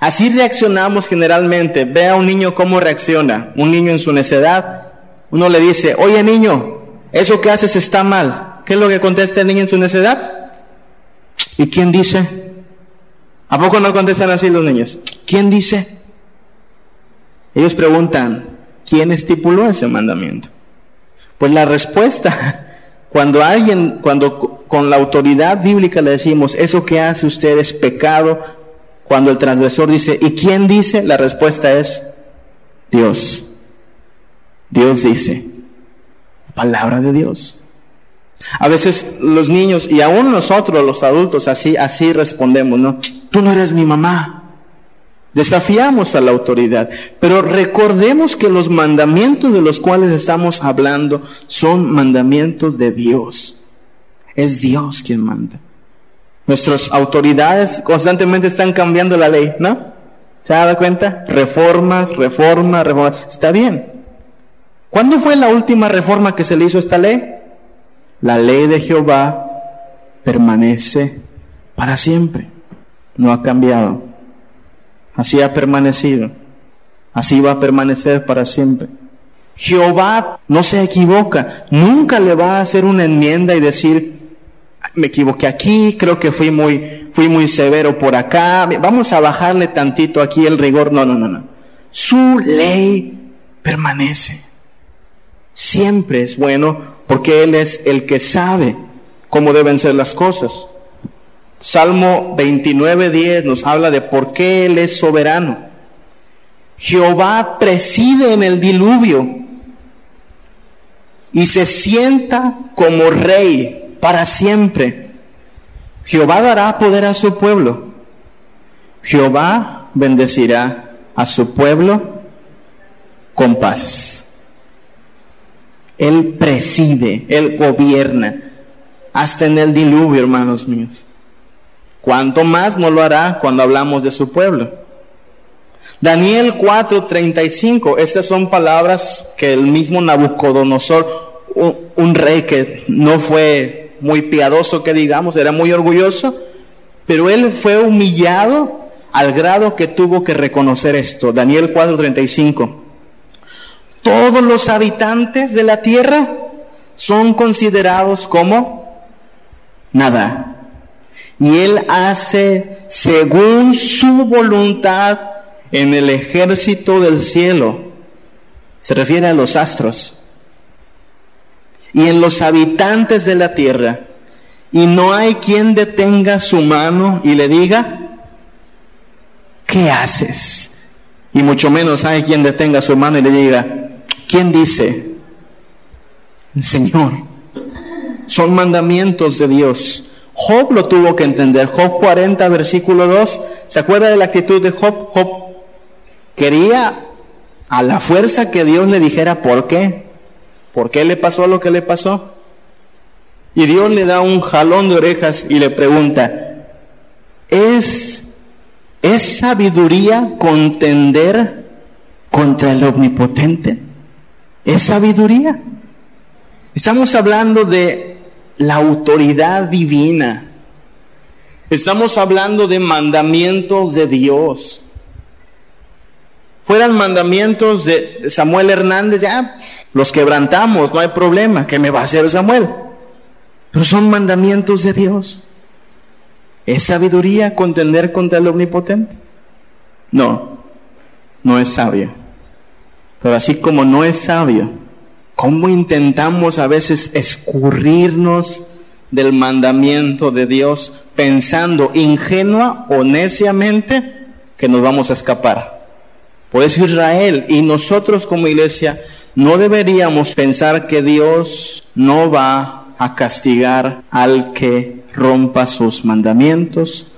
Así 0.01 0.31
reaccionamos 0.31 1.07
generalmente. 1.07 1.85
Ve 1.85 2.09
a 2.09 2.17
un 2.17 2.27
niño 2.27 2.55
cómo 2.55 2.81
reacciona. 2.81 3.53
Un 3.57 3.71
niño 3.71 3.93
en 3.93 3.99
su 3.99 4.13
necedad. 4.13 4.93
Uno 5.31 5.49
le 5.49 5.61
dice, 5.61 5.95
oye 5.97 6.23
niño, 6.23 6.83
eso 7.13 7.41
que 7.41 7.51
haces 7.51 7.77
está 7.77 8.03
mal. 8.03 8.63
¿Qué 8.67 8.75
es 8.75 8.81
lo 8.81 8.89
que 8.89 9.01
contesta 9.01 9.41
el 9.41 9.47
niño 9.47 9.61
en 9.61 9.69
su 9.69 9.79
necedad? 9.79 10.51
¿Y 11.57 11.69
quién 11.71 11.93
dice? 11.93 12.53
¿A 13.49 13.59
poco 13.59 13.81
no 13.81 13.93
contestan 13.93 14.31
así 14.31 14.51
los 14.51 14.65
niños? 14.65 14.99
¿Quién 15.27 15.51
dice? 15.51 15.99
Ellos 17.55 17.75
preguntan, 17.75 18.52
¿quién 18.89 19.13
estipuló 19.13 19.69
ese 19.69 19.87
mandamiento? 19.87 20.49
Pues 21.39 21.53
la 21.53 21.65
respuesta, 21.65 22.67
cuando 23.09 23.43
alguien, 23.43 23.99
cuando 24.03 24.65
con 24.69 24.91
la 24.91 24.97
autoridad 24.97 25.63
bíblica 25.63 26.01
le 26.03 26.13
decimos, 26.13 26.55
eso 26.55 26.85
que 26.85 27.01
hace 27.01 27.27
usted 27.27 27.59
es 27.59 27.73
pecado, 27.73 28.39
cuando 29.05 29.31
el 29.31 29.39
transgresor 29.39 29.91
dice, 29.91 30.19
¿y 30.21 30.33
quién 30.33 30.67
dice? 30.67 31.03
La 31.03 31.17
respuesta 31.17 31.73
es 31.73 32.05
Dios. 32.91 33.49
Dios 34.71 35.03
dice 35.03 35.53
palabra 36.55 37.01
de 37.01 37.13
Dios. 37.13 37.59
A 38.59 38.69
veces 38.69 39.19
los 39.21 39.49
niños 39.49 39.91
y 39.91 40.01
aún 40.01 40.33
nosotros 40.33 40.85
los 40.85 41.03
adultos 41.03 41.47
así 41.49 41.77
así 41.77 42.13
respondemos, 42.13 42.79
¿no? 42.79 42.99
Tú 43.31 43.41
no 43.41 43.53
eres 43.53 43.73
mi 43.73 43.85
mamá. 43.85 44.42
Desafiamos 45.35 46.15
a 46.15 46.21
la 46.21 46.31
autoridad, 46.31 46.91
pero 47.19 47.41
recordemos 47.41 48.37
que 48.37 48.51
los 48.51 48.69
mandamientos 48.69 49.53
de 49.53 49.63
los 49.63 49.81
cuales 49.81 50.13
estamos 50.13 50.63
hablando 50.63 51.23
son 51.47 51.91
mandamientos 51.91 52.77
de 52.77 52.93
Dios. 52.93 53.59
Es 54.35 54.61
Dios 54.61 55.03
quien 55.03 55.21
manda. 55.21 55.59
Nuestras 56.47 56.91
autoridades 56.93 57.81
constantemente 57.83 58.49
están 58.49 58.73
cambiando 58.73 59.17
la 59.17 59.29
ley, 59.29 59.55
¿no? 59.59 59.93
¿Se 60.43 60.53
da 60.53 60.75
cuenta? 60.77 61.25
Reformas, 61.29 62.15
reformas, 62.17 62.85
reformas. 62.87 63.27
Está 63.31 63.53
bien. 63.53 63.93
¿Cuándo 64.91 65.19
fue 65.21 65.37
la 65.37 65.49
última 65.49 65.89
reforma 65.89 66.35
que 66.35 66.45
se 66.45 66.57
le 66.57 66.67
hizo 66.67 66.77
a 66.77 66.81
esta 66.81 66.99
ley? 66.99 67.37
La 68.21 68.37
ley 68.39 68.67
de 68.67 68.81
Jehová 68.81 69.47
permanece 70.25 71.21
para 71.75 71.97
siempre. 71.97 72.49
No 73.17 73.33
ha 73.33 73.43
cambiado. 73.43 74.12
Así 75.15 75.41
ha 75.41 75.53
permanecido. 75.53 76.31
Así 77.13 77.41
va 77.41 77.53
a 77.53 77.61
permanecer 77.61 78.25
para 78.25 78.45
siempre. 78.45 78.89
Jehová 79.55 80.41
no 80.49 80.63
se 80.63 80.83
equivoca. 80.83 81.67
Nunca 81.71 82.19
le 82.21 82.35
va 82.35 82.57
a 82.57 82.61
hacer 82.61 82.85
una 82.85 83.05
enmienda 83.05 83.55
y 83.55 83.61
decir, 83.61 84.21
me 84.95 85.09
equivoqué 85.09 85.47
aquí, 85.47 85.97
creo 85.99 86.19
que 86.19 86.33
fui 86.33 86.51
muy, 86.51 87.09
fui 87.13 87.29
muy 87.29 87.49
severo 87.49 87.99
por 87.99 88.15
acá. 88.15 88.69
Vamos 88.81 89.13
a 89.13 89.21
bajarle 89.21 89.69
tantito 89.69 90.23
aquí 90.23 90.47
el 90.47 90.59
rigor. 90.59 90.93
No, 90.93 91.05
no, 91.05 91.15
no, 91.15 91.29
no. 91.29 91.45
Su 91.91 92.39
ley 92.39 93.33
permanece 93.63 94.53
siempre 95.53 96.23
es 96.23 96.39
bueno 96.39 96.81
porque 97.07 97.43
Él 97.43 97.55
es 97.55 97.83
el 97.85 98.07
que 98.07 98.19
sabe 98.19 98.77
cómo 99.29 99.53
deben 99.53 99.79
ser 99.79 99.95
las 99.95 100.15
cosas. 100.15 100.67
Salmo 101.63 102.37
29.10 102.37 103.45
nos 103.45 103.65
habla 103.65 103.93
de 103.93 104.01
por 104.01 104.33
qué 104.33 104.67
Él 104.67 104.79
es 104.79 104.97
soberano. 104.97 105.59
Jehová 106.77 107.61
preside 107.61 108.33
en 108.33 108.43
el 108.43 108.59
diluvio 108.59 109.25
y 111.33 111.47
se 111.47 111.65
sienta 111.65 112.59
como 112.75 113.11
rey 113.11 113.97
para 114.01 114.27
siempre. 114.27 115.13
Jehová 116.05 116.43
dará 116.43 116.81
poder 116.81 117.05
a 117.05 117.15
su 117.15 117.39
pueblo. 117.39 117.93
Jehová 119.01 119.89
bendecirá 119.95 120.97
a 121.15 121.25
su 121.27 121.55
pueblo 121.55 122.23
con 123.35 123.61
paz. 123.61 124.27
Él 125.97 126.35
preside, 126.41 127.25
Él 127.29 127.57
gobierna, 127.57 128.35
hasta 129.13 129.47
en 129.47 129.59
el 129.59 129.73
diluvio, 129.73 130.23
hermanos 130.23 130.67
míos. 130.67 131.07
¿Cuánto 132.03 132.45
más 132.45 132.77
no 132.77 132.91
lo 132.91 133.03
hará 133.03 133.39
cuando 133.41 133.63
hablamos 133.63 134.03
de 134.03 134.11
su 134.11 134.31
pueblo? 134.31 134.71
Daniel 136.01 136.59
4:35, 136.59 137.97
estas 137.99 138.27
son 138.27 138.51
palabras 138.51 139.33
que 139.39 139.55
el 139.55 139.63
mismo 139.63 140.01
Nabucodonosor, 140.03 141.45
un, 141.55 141.79
un, 141.97 142.15
rey 142.15 142.43
que 142.43 142.85
no 142.89 143.19
fue 143.21 143.95
muy 144.01 144.23
piadoso, 144.23 144.83
que 144.83 144.93
digamos, 144.93 145.37
era 145.37 145.53
muy 145.53 145.73
orgulloso, 145.73 146.37
pero 147.07 147.31
él 147.31 147.51
fue 147.53 147.79
humillado 147.79 148.81
al 149.13 149.33
grado 149.33 149.77
que 149.77 149.87
tuvo 149.87 150.25
que 150.25 150.35
reconocer 150.35 150.95
esto. 150.97 151.33
Daniel 151.33 151.73
4:35 151.73 152.83
todos 154.03 154.43
los 154.43 154.69
habitantes 154.69 155.55
de 155.55 155.63
la 155.63 155.81
tierra 155.81 156.35
son 156.97 157.35
considerados 157.35 158.29
como 158.29 159.07
nada. 159.93 160.62
Y 161.43 161.59
Él 161.59 161.85
hace 161.89 162.79
según 162.87 163.75
su 163.75 164.25
voluntad 164.25 165.19
en 165.73 165.93
el 165.93 166.09
ejército 166.09 167.01
del 167.01 167.21
cielo. 167.21 167.93
Se 168.81 168.95
refiere 168.95 169.27
a 169.27 169.35
los 169.35 169.57
astros. 169.57 170.23
Y 171.93 172.07
en 172.09 172.23
los 172.23 172.41
habitantes 172.41 173.27
de 173.27 173.35
la 173.35 173.55
tierra. 173.55 174.01
Y 174.71 174.87
no 174.87 175.13
hay 175.13 175.35
quien 175.35 175.75
detenga 175.75 176.41
su 176.41 176.63
mano 176.63 177.21
y 177.25 177.35
le 177.35 177.49
diga, 177.49 178.21
¿qué 179.67 179.91
haces? 179.91 180.71
Y 181.35 181.43
mucho 181.43 181.71
menos 181.71 182.07
hay 182.07 182.23
quien 182.23 182.43
detenga 182.43 182.81
su 182.81 182.97
mano 182.97 183.19
y 183.19 183.23
le 183.23 183.31
diga, 183.31 183.83
¿Quién 184.33 184.51
dice? 184.51 185.11
El 186.57 186.65
Señor. 186.65 187.13
Son 188.25 188.55
mandamientos 188.55 189.37
de 189.37 189.47
Dios. 189.47 190.11
Job 190.35 190.73
lo 190.73 190.85
tuvo 190.85 191.15
que 191.15 191.25
entender. 191.25 191.67
Job 191.67 191.99
40, 191.99 192.49
versículo 192.49 193.07
2. 193.07 193.41
¿Se 193.69 193.79
acuerda 193.79 194.09
de 194.09 194.17
la 194.17 194.27
actitud 194.27 194.63
de 194.63 194.71
Job? 194.71 195.11
Job 195.13 195.55
quería 196.35 197.07
a 197.69 197.83
la 197.83 198.01
fuerza 198.01 198.51
que 198.51 198.65
Dios 198.65 198.87
le 198.89 199.01
dijera 199.01 199.43
por 199.43 199.67
qué. 199.67 200.05
¿Por 200.73 200.91
qué 200.91 201.05
le 201.05 201.17
pasó 201.17 201.47
lo 201.47 201.61
que 201.61 201.71
le 201.71 201.83
pasó? 201.83 202.33
Y 203.55 203.67
Dios 203.67 203.91
le 203.91 204.07
da 204.07 204.21
un 204.21 204.41
jalón 204.41 204.89
de 204.89 204.97
orejas 204.97 205.47
y 205.49 205.59
le 205.59 205.69
pregunta, 205.69 206.67
¿es, 207.49 208.25
¿es 209.03 209.39
sabiduría 209.39 210.37
contender 210.39 211.67
contra 212.31 212.73
el 212.73 212.83
omnipotente? 212.85 213.93
es 214.65 214.83
sabiduría. 214.83 215.61
Estamos 216.75 217.15
hablando 217.15 217.65
de 217.65 218.19
la 218.63 218.77
autoridad 218.77 219.65
divina. 219.65 220.51
Estamos 221.71 222.19
hablando 222.19 222.67
de 222.67 222.79
mandamientos 222.79 223.95
de 223.95 224.07
Dios. 224.07 224.83
Fueran 226.63 226.97
mandamientos 226.97 227.85
de 227.85 228.29
Samuel 228.29 228.71
Hernández, 228.71 229.23
ya 229.23 229.59
los 229.93 230.13
quebrantamos, 230.13 230.93
no 230.95 231.01
hay 231.01 231.09
problema, 231.09 231.67
¿qué 231.67 231.79
me 231.79 231.91
va 231.91 232.01
a 232.01 232.05
hacer 232.05 232.31
Samuel? 232.31 232.69
Pero 233.71 233.85
son 233.85 234.09
mandamientos 234.09 234.83
de 234.85 234.93
Dios. 234.93 235.43
¿Es 236.65 236.85
sabiduría 236.85 237.57
contender 237.57 238.13
contra 238.13 238.39
el 238.39 238.47
omnipotente? 238.47 239.17
No, 240.11 240.59
no 241.43 241.59
es 241.59 241.69
sabia. 241.69 242.13
Pero 243.21 243.35
así 243.35 243.57
como 243.57 243.85
no 243.85 244.05
es 244.05 244.19
sabio, 244.19 244.71
¿cómo 245.35 245.69
intentamos 245.69 246.59
a 246.59 246.67
veces 246.67 247.11
escurrirnos 247.15 248.65
del 249.11 249.33
mandamiento 249.33 250.31
de 250.31 250.47
Dios 250.47 250.93
pensando 251.15 251.91
ingenua 251.95 252.87
o 252.89 253.05
neciamente 253.05 254.27
que 254.57 254.69
nos 254.69 254.83
vamos 254.83 255.11
a 255.11 255.15
escapar? 255.15 255.87
Por 256.51 256.63
eso 256.63 256.85
Israel 256.85 257.47
y 257.49 257.63
nosotros 257.63 258.27
como 258.27 258.47
iglesia 258.47 259.01
no 259.35 259.57
deberíamos 259.57 260.35
pensar 260.35 260.87
que 260.87 261.03
Dios 261.03 261.89
no 261.95 262.31
va 262.31 262.95
a 262.99 263.15
castigar 263.15 264.03
al 264.11 264.53
que 264.53 265.03
rompa 265.15 265.67
sus 265.67 266.05
mandamientos 266.05 267.11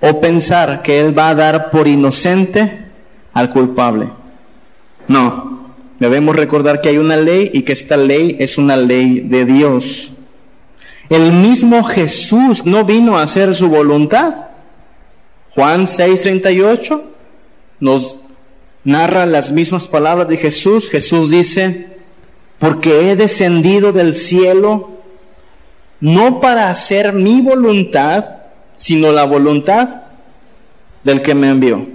o 0.00 0.20
pensar 0.20 0.82
que 0.82 0.98
Él 0.98 1.16
va 1.16 1.28
a 1.28 1.34
dar 1.34 1.70
por 1.70 1.86
inocente 1.86 2.86
al 3.32 3.50
culpable. 3.50 4.10
No, 5.06 5.61
debemos 6.02 6.34
recordar 6.34 6.80
que 6.80 6.88
hay 6.88 6.98
una 6.98 7.16
ley 7.16 7.50
y 7.54 7.62
que 7.62 7.72
esta 7.72 7.96
ley 7.96 8.36
es 8.40 8.58
una 8.58 8.76
ley 8.76 9.20
de 9.20 9.44
Dios. 9.44 10.12
El 11.08 11.30
mismo 11.30 11.84
Jesús 11.84 12.64
no 12.64 12.84
vino 12.84 13.16
a 13.16 13.22
hacer 13.22 13.54
su 13.54 13.68
voluntad. 13.68 14.34
Juan 15.50 15.86
6:38 15.86 17.04
nos 17.78 18.16
narra 18.82 19.26
las 19.26 19.52
mismas 19.52 19.86
palabras 19.86 20.26
de 20.26 20.38
Jesús. 20.38 20.90
Jesús 20.90 21.30
dice, 21.30 21.86
porque 22.58 23.10
he 23.10 23.16
descendido 23.16 23.92
del 23.92 24.16
cielo 24.16 24.90
no 26.00 26.40
para 26.40 26.68
hacer 26.68 27.12
mi 27.12 27.42
voluntad, 27.42 28.24
sino 28.76 29.12
la 29.12 29.22
voluntad 29.22 30.02
del 31.04 31.22
que 31.22 31.34
me 31.34 31.48
envió. 31.48 31.86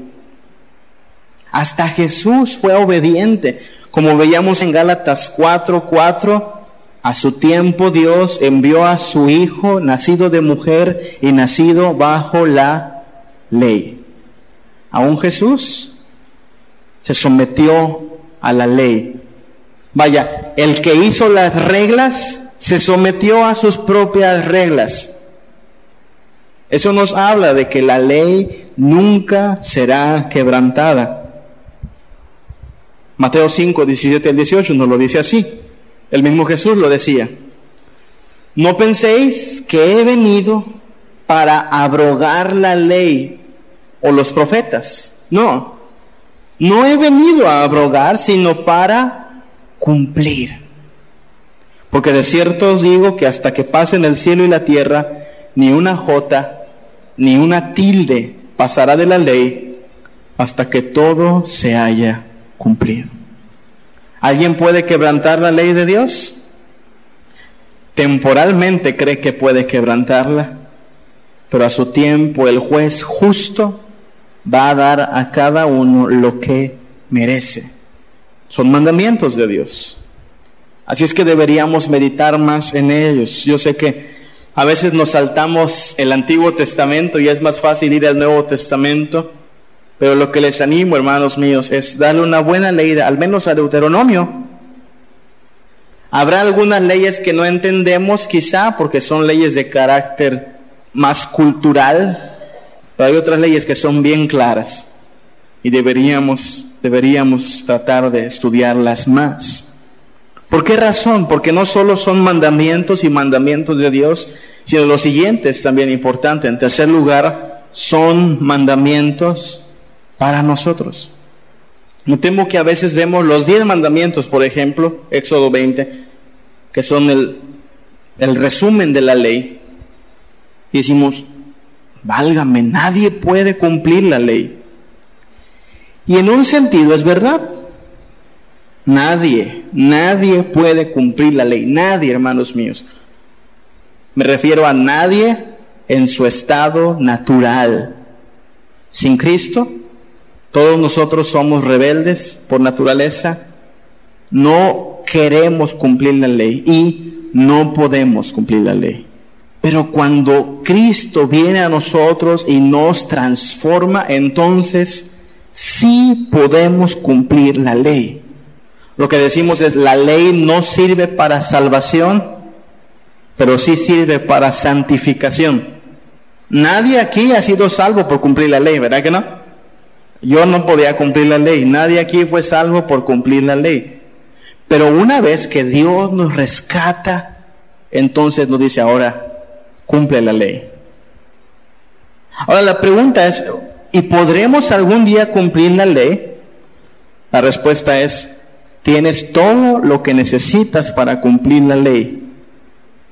Hasta 1.52 1.90
Jesús 1.90 2.58
fue 2.58 2.74
obediente. 2.74 3.60
Como 3.92 4.18
veíamos 4.18 4.62
en 4.62 4.72
Gálatas 4.72 5.34
4:4, 5.38 6.54
a 7.02 7.14
su 7.14 7.34
tiempo 7.34 7.90
Dios 7.90 8.40
envió 8.42 8.86
a 8.86 8.98
su 8.98 9.30
Hijo, 9.30 9.80
nacido 9.80 10.30
de 10.30 10.42
mujer 10.42 11.18
y 11.22 11.32
nacido 11.32 11.94
bajo 11.94 12.46
la 12.46 13.04
ley. 13.50 14.04
Aún 14.92 15.18
Jesús 15.18 15.94
se 17.02 17.14
sometió 17.14 18.20
a 18.42 18.54
la 18.54 18.68
ley. 18.68 19.22
Vaya, 19.94 20.54
el 20.58 20.82
que 20.82 20.96
hizo 20.96 21.30
las 21.30 21.56
reglas 21.66 22.42
se 22.58 22.80
sometió 22.80 23.46
a 23.46 23.56
sus 23.56 23.78
propias 23.78 24.46
reglas. 24.46 25.18
Eso 26.70 26.92
nos 26.92 27.14
habla 27.14 27.54
de 27.54 27.70
que 27.70 27.82
la 27.82 28.00
ley 28.00 28.72
nunca 28.76 29.60
será 29.62 30.28
quebrantada. 30.30 31.27
Mateo 33.18 33.50
5, 33.50 33.86
17 33.86 34.30
al 34.30 34.36
18 34.36 34.74
nos 34.76 34.88
lo 34.88 34.98
dice 34.98 35.20
así. 35.20 35.60
El 36.12 36.24
mismo 36.24 36.46
Jesús 36.46 36.78
lo 36.78 36.90
decía. 36.90 37.30
No 38.56 38.78
penséis 38.78 39.64
que 39.68 40.00
he 40.00 40.04
venido 40.04 40.66
para 41.26 41.60
abrogar 41.60 42.56
la 42.56 42.76
ley 42.76 43.40
o 44.02 44.12
los 44.12 44.32
profetas. 44.32 45.20
No, 45.30 45.76
no 46.60 46.86
he 46.86 46.96
venido 46.96 47.48
a 47.48 47.64
abrogar, 47.64 48.18
sino 48.18 48.64
para 48.64 49.44
cumplir. 49.80 50.60
Porque 51.90 52.14
de 52.14 52.24
cierto 52.24 52.74
os 52.74 52.82
digo 52.82 53.16
que 53.16 53.26
hasta 53.26 53.54
que 53.54 53.64
pasen 53.64 54.06
el 54.06 54.16
cielo 54.16 54.44
y 54.44 54.48
la 54.48 54.66
tierra, 54.66 55.26
ni 55.56 55.72
una 55.72 55.98
jota, 55.98 56.66
ni 57.18 57.38
una 57.38 57.74
tilde 57.74 58.36
pasará 58.56 58.96
de 58.96 59.06
la 59.06 59.18
ley 59.18 59.80
hasta 60.38 60.70
que 60.70 60.82
todo 60.82 61.46
se 61.46 61.76
haya 61.76 62.27
cumplido. 62.58 63.10
¿Alguien 64.20 64.56
puede 64.56 64.86
quebrantar 64.86 65.40
la 65.40 65.52
ley 65.52 65.74
de 65.74 65.86
Dios? 65.86 66.42
Temporalmente 67.94 68.96
cree 68.96 69.20
que 69.20 69.34
puede 69.34 69.66
quebrantarla, 69.66 70.58
pero 71.50 71.66
a 71.66 71.70
su 71.70 71.88
tiempo 71.88 72.48
el 72.48 72.60
juez 72.60 73.04
justo 73.04 73.80
va 74.52 74.70
a 74.70 74.76
dar 74.76 75.10
a 75.14 75.32
cada 75.32 75.66
uno 75.66 76.08
lo 76.08 76.40
que 76.40 76.76
merece. 77.10 77.72
Son 78.50 78.72
mandamientos 78.72 79.36
de 79.36 79.48
Dios. 79.48 79.98
Así 80.86 81.04
es 81.04 81.14
que 81.14 81.26
deberíamos 81.26 81.90
meditar 81.90 82.38
más 82.38 82.74
en 82.74 82.92
ellos. 82.92 83.44
Yo 83.44 83.58
sé 83.58 83.76
que 83.76 84.16
a 84.56 84.64
veces 84.66 84.94
nos 84.94 85.12
saltamos 85.12 85.96
el 85.98 86.12
Antiguo 86.12 86.54
Testamento 86.54 87.20
y 87.20 87.28
es 87.28 87.42
más 87.42 87.60
fácil 87.60 87.94
ir 87.94 88.08
al 88.08 88.18
Nuevo 88.18 88.46
Testamento 88.46 89.34
pero 90.00 90.16
lo 90.16 90.32
que 90.32 90.42
les 90.42 90.62
animo, 90.62 90.96
hermanos 90.96 91.38
míos, 91.38 91.72
es 91.72 91.98
darle 91.98 92.22
una 92.22 92.40
buena 92.40 92.72
leída, 92.72 93.08
al 93.08 93.18
menos 93.18 93.48
a 93.48 93.56
Deuteronomio. 93.56 94.46
Habrá 96.12 96.42
algunas 96.42 96.82
leyes 96.82 97.20
que 97.20 97.34
no 97.34 97.46
entendemos 97.46 98.28
quizá 98.28 98.78
porque 98.78 99.02
son 99.02 99.28
leyes 99.28 99.56
de 99.56 99.70
carácter 99.70 100.56
más 100.94 101.28
cultural, 101.28 102.36
pero 102.96 103.10
hay 103.10 103.16
otras 103.16 103.40
leyes 103.40 103.66
que 103.66 103.76
son 103.76 104.02
bien 104.02 104.28
claras 104.28 104.88
y 105.64 105.70
deberíamos, 105.70 106.70
deberíamos 106.82 107.64
tratar 107.66 108.12
de 108.12 108.26
estudiarlas 108.26 109.08
más. 109.08 109.74
¿Por 110.50 110.64
qué 110.64 110.78
razón? 110.78 111.28
Porque 111.28 111.52
no 111.52 111.66
solo 111.66 111.98
son 111.98 112.22
mandamientos 112.22 113.04
y 113.04 113.10
mandamientos 113.10 113.78
de 113.78 113.92
Dios, 113.92 114.30
sino 114.64 114.86
los 114.86 115.02
siguientes 115.02 115.62
también 115.62 115.92
importante. 115.92 116.48
En 116.48 116.58
tercer 116.58 116.88
lugar, 116.88 117.66
son 117.74 118.42
mandamientos 118.42 119.62
para 120.18 120.44
nosotros. 120.44 121.12
Me 122.06 122.18
temo 122.18 122.48
que 122.48 122.58
a 122.58 122.64
veces 122.64 122.96
vemos 122.96 123.26
los 123.26 123.46
diez 123.46 123.66
mandamientos, 123.66 124.28
por 124.28 124.44
ejemplo, 124.44 125.02
Éxodo 125.12 125.52
20, 125.52 126.06
que 126.72 126.84
son 126.84 127.10
el, 127.10 127.40
el 128.18 128.36
resumen 128.36 128.94
de 128.94 129.02
la 129.02 129.16
ley, 129.16 129.60
y 130.72 130.78
decimos, 130.78 131.24
válgame, 132.04 132.62
nadie 132.64 133.12
puede 133.12 133.58
cumplir 133.58 134.04
la 134.04 134.20
ley. 134.20 134.58
Y 136.06 136.18
en 136.18 136.30
un 136.30 136.46
sentido 136.46 136.94
es 136.94 137.04
verdad. 137.04 137.50
Nadie, 138.86 139.66
nadie 139.74 140.44
puede 140.44 140.92
cumplir 140.92 141.34
la 141.34 141.44
ley. 141.44 141.66
Nadie, 141.66 142.12
hermanos 142.12 142.56
míos. 142.56 142.86
Me 144.16 144.24
refiero 144.24 144.66
a 144.66 144.74
nadie 144.74 145.46
en 145.88 146.08
su 146.08 146.26
estado 146.26 146.98
natural. 147.00 147.96
Sin 148.90 149.18
Cristo, 149.18 149.70
todos 150.52 150.80
nosotros 150.80 151.28
somos 151.28 151.64
rebeldes 151.64 152.42
por 152.48 152.62
naturaleza. 152.62 153.48
No 154.32 155.00
queremos 155.06 155.76
cumplir 155.76 156.16
la 156.16 156.28
ley 156.28 156.64
y 156.66 157.30
no 157.34 157.74
podemos 157.74 158.34
cumplir 158.34 158.62
la 158.62 158.74
ley. 158.74 159.06
Pero 159.62 159.92
cuando 159.92 160.62
Cristo 160.64 161.28
viene 161.28 161.60
a 161.60 161.70
nosotros 161.70 162.46
y 162.48 162.60
nos 162.60 163.08
transforma, 163.08 164.06
entonces 164.08 165.12
sí 165.52 166.30
podemos 166.32 166.96
cumplir 166.96 167.58
la 167.58 167.76
ley. 167.76 168.22
Lo 168.96 169.10
que 169.10 169.18
decimos 169.18 169.62
es, 169.62 169.76
la 169.76 169.96
ley 169.96 170.32
no 170.34 170.64
sirve 170.64 171.08
para 171.08 171.42
salvación, 171.42 172.24
pero 173.36 173.60
sí 173.60 173.76
sirve 173.76 174.20
para 174.20 174.52
santificación. 174.52 175.78
Nadie 176.50 177.00
aquí 177.00 177.34
ha 177.34 177.42
sido 177.42 177.70
salvo 177.70 178.08
por 178.08 178.22
cumplir 178.22 178.50
la 178.50 178.60
ley, 178.60 178.80
¿verdad 178.80 179.04
que 179.04 179.12
no? 179.12 179.37
Yo 180.22 180.46
no 180.46 180.66
podía 180.66 180.98
cumplir 180.98 181.28
la 181.28 181.38
ley, 181.38 181.66
nadie 181.66 182.00
aquí 182.00 182.26
fue 182.26 182.44
salvo 182.44 182.88
por 182.88 183.06
cumplir 183.06 183.44
la 183.44 183.56
ley. 183.56 184.02
Pero 184.68 184.88
una 184.88 185.22
vez 185.22 185.48
que 185.48 185.64
Dios 185.64 186.12
nos 186.12 186.36
rescata, 186.36 187.46
entonces 187.92 188.48
nos 188.50 188.60
dice 188.60 188.82
ahora, 188.82 189.44
cumple 189.86 190.22
la 190.22 190.34
ley. 190.34 190.70
Ahora 192.48 192.62
la 192.62 192.82
pregunta 192.82 193.26
es, 193.26 193.46
¿Y 193.92 194.04
podremos 194.04 194.72
algún 194.72 195.06
día 195.06 195.32
cumplir 195.32 195.72
la 195.72 195.86
ley? 195.86 196.36
La 197.32 197.42
respuesta 197.42 198.00
es, 198.00 198.38
tienes 198.84 199.32
todo 199.32 199.80
lo 199.80 200.04
que 200.04 200.14
necesitas 200.14 200.92
para 200.92 201.22
cumplir 201.22 201.64
la 201.64 201.76
ley. 201.76 202.24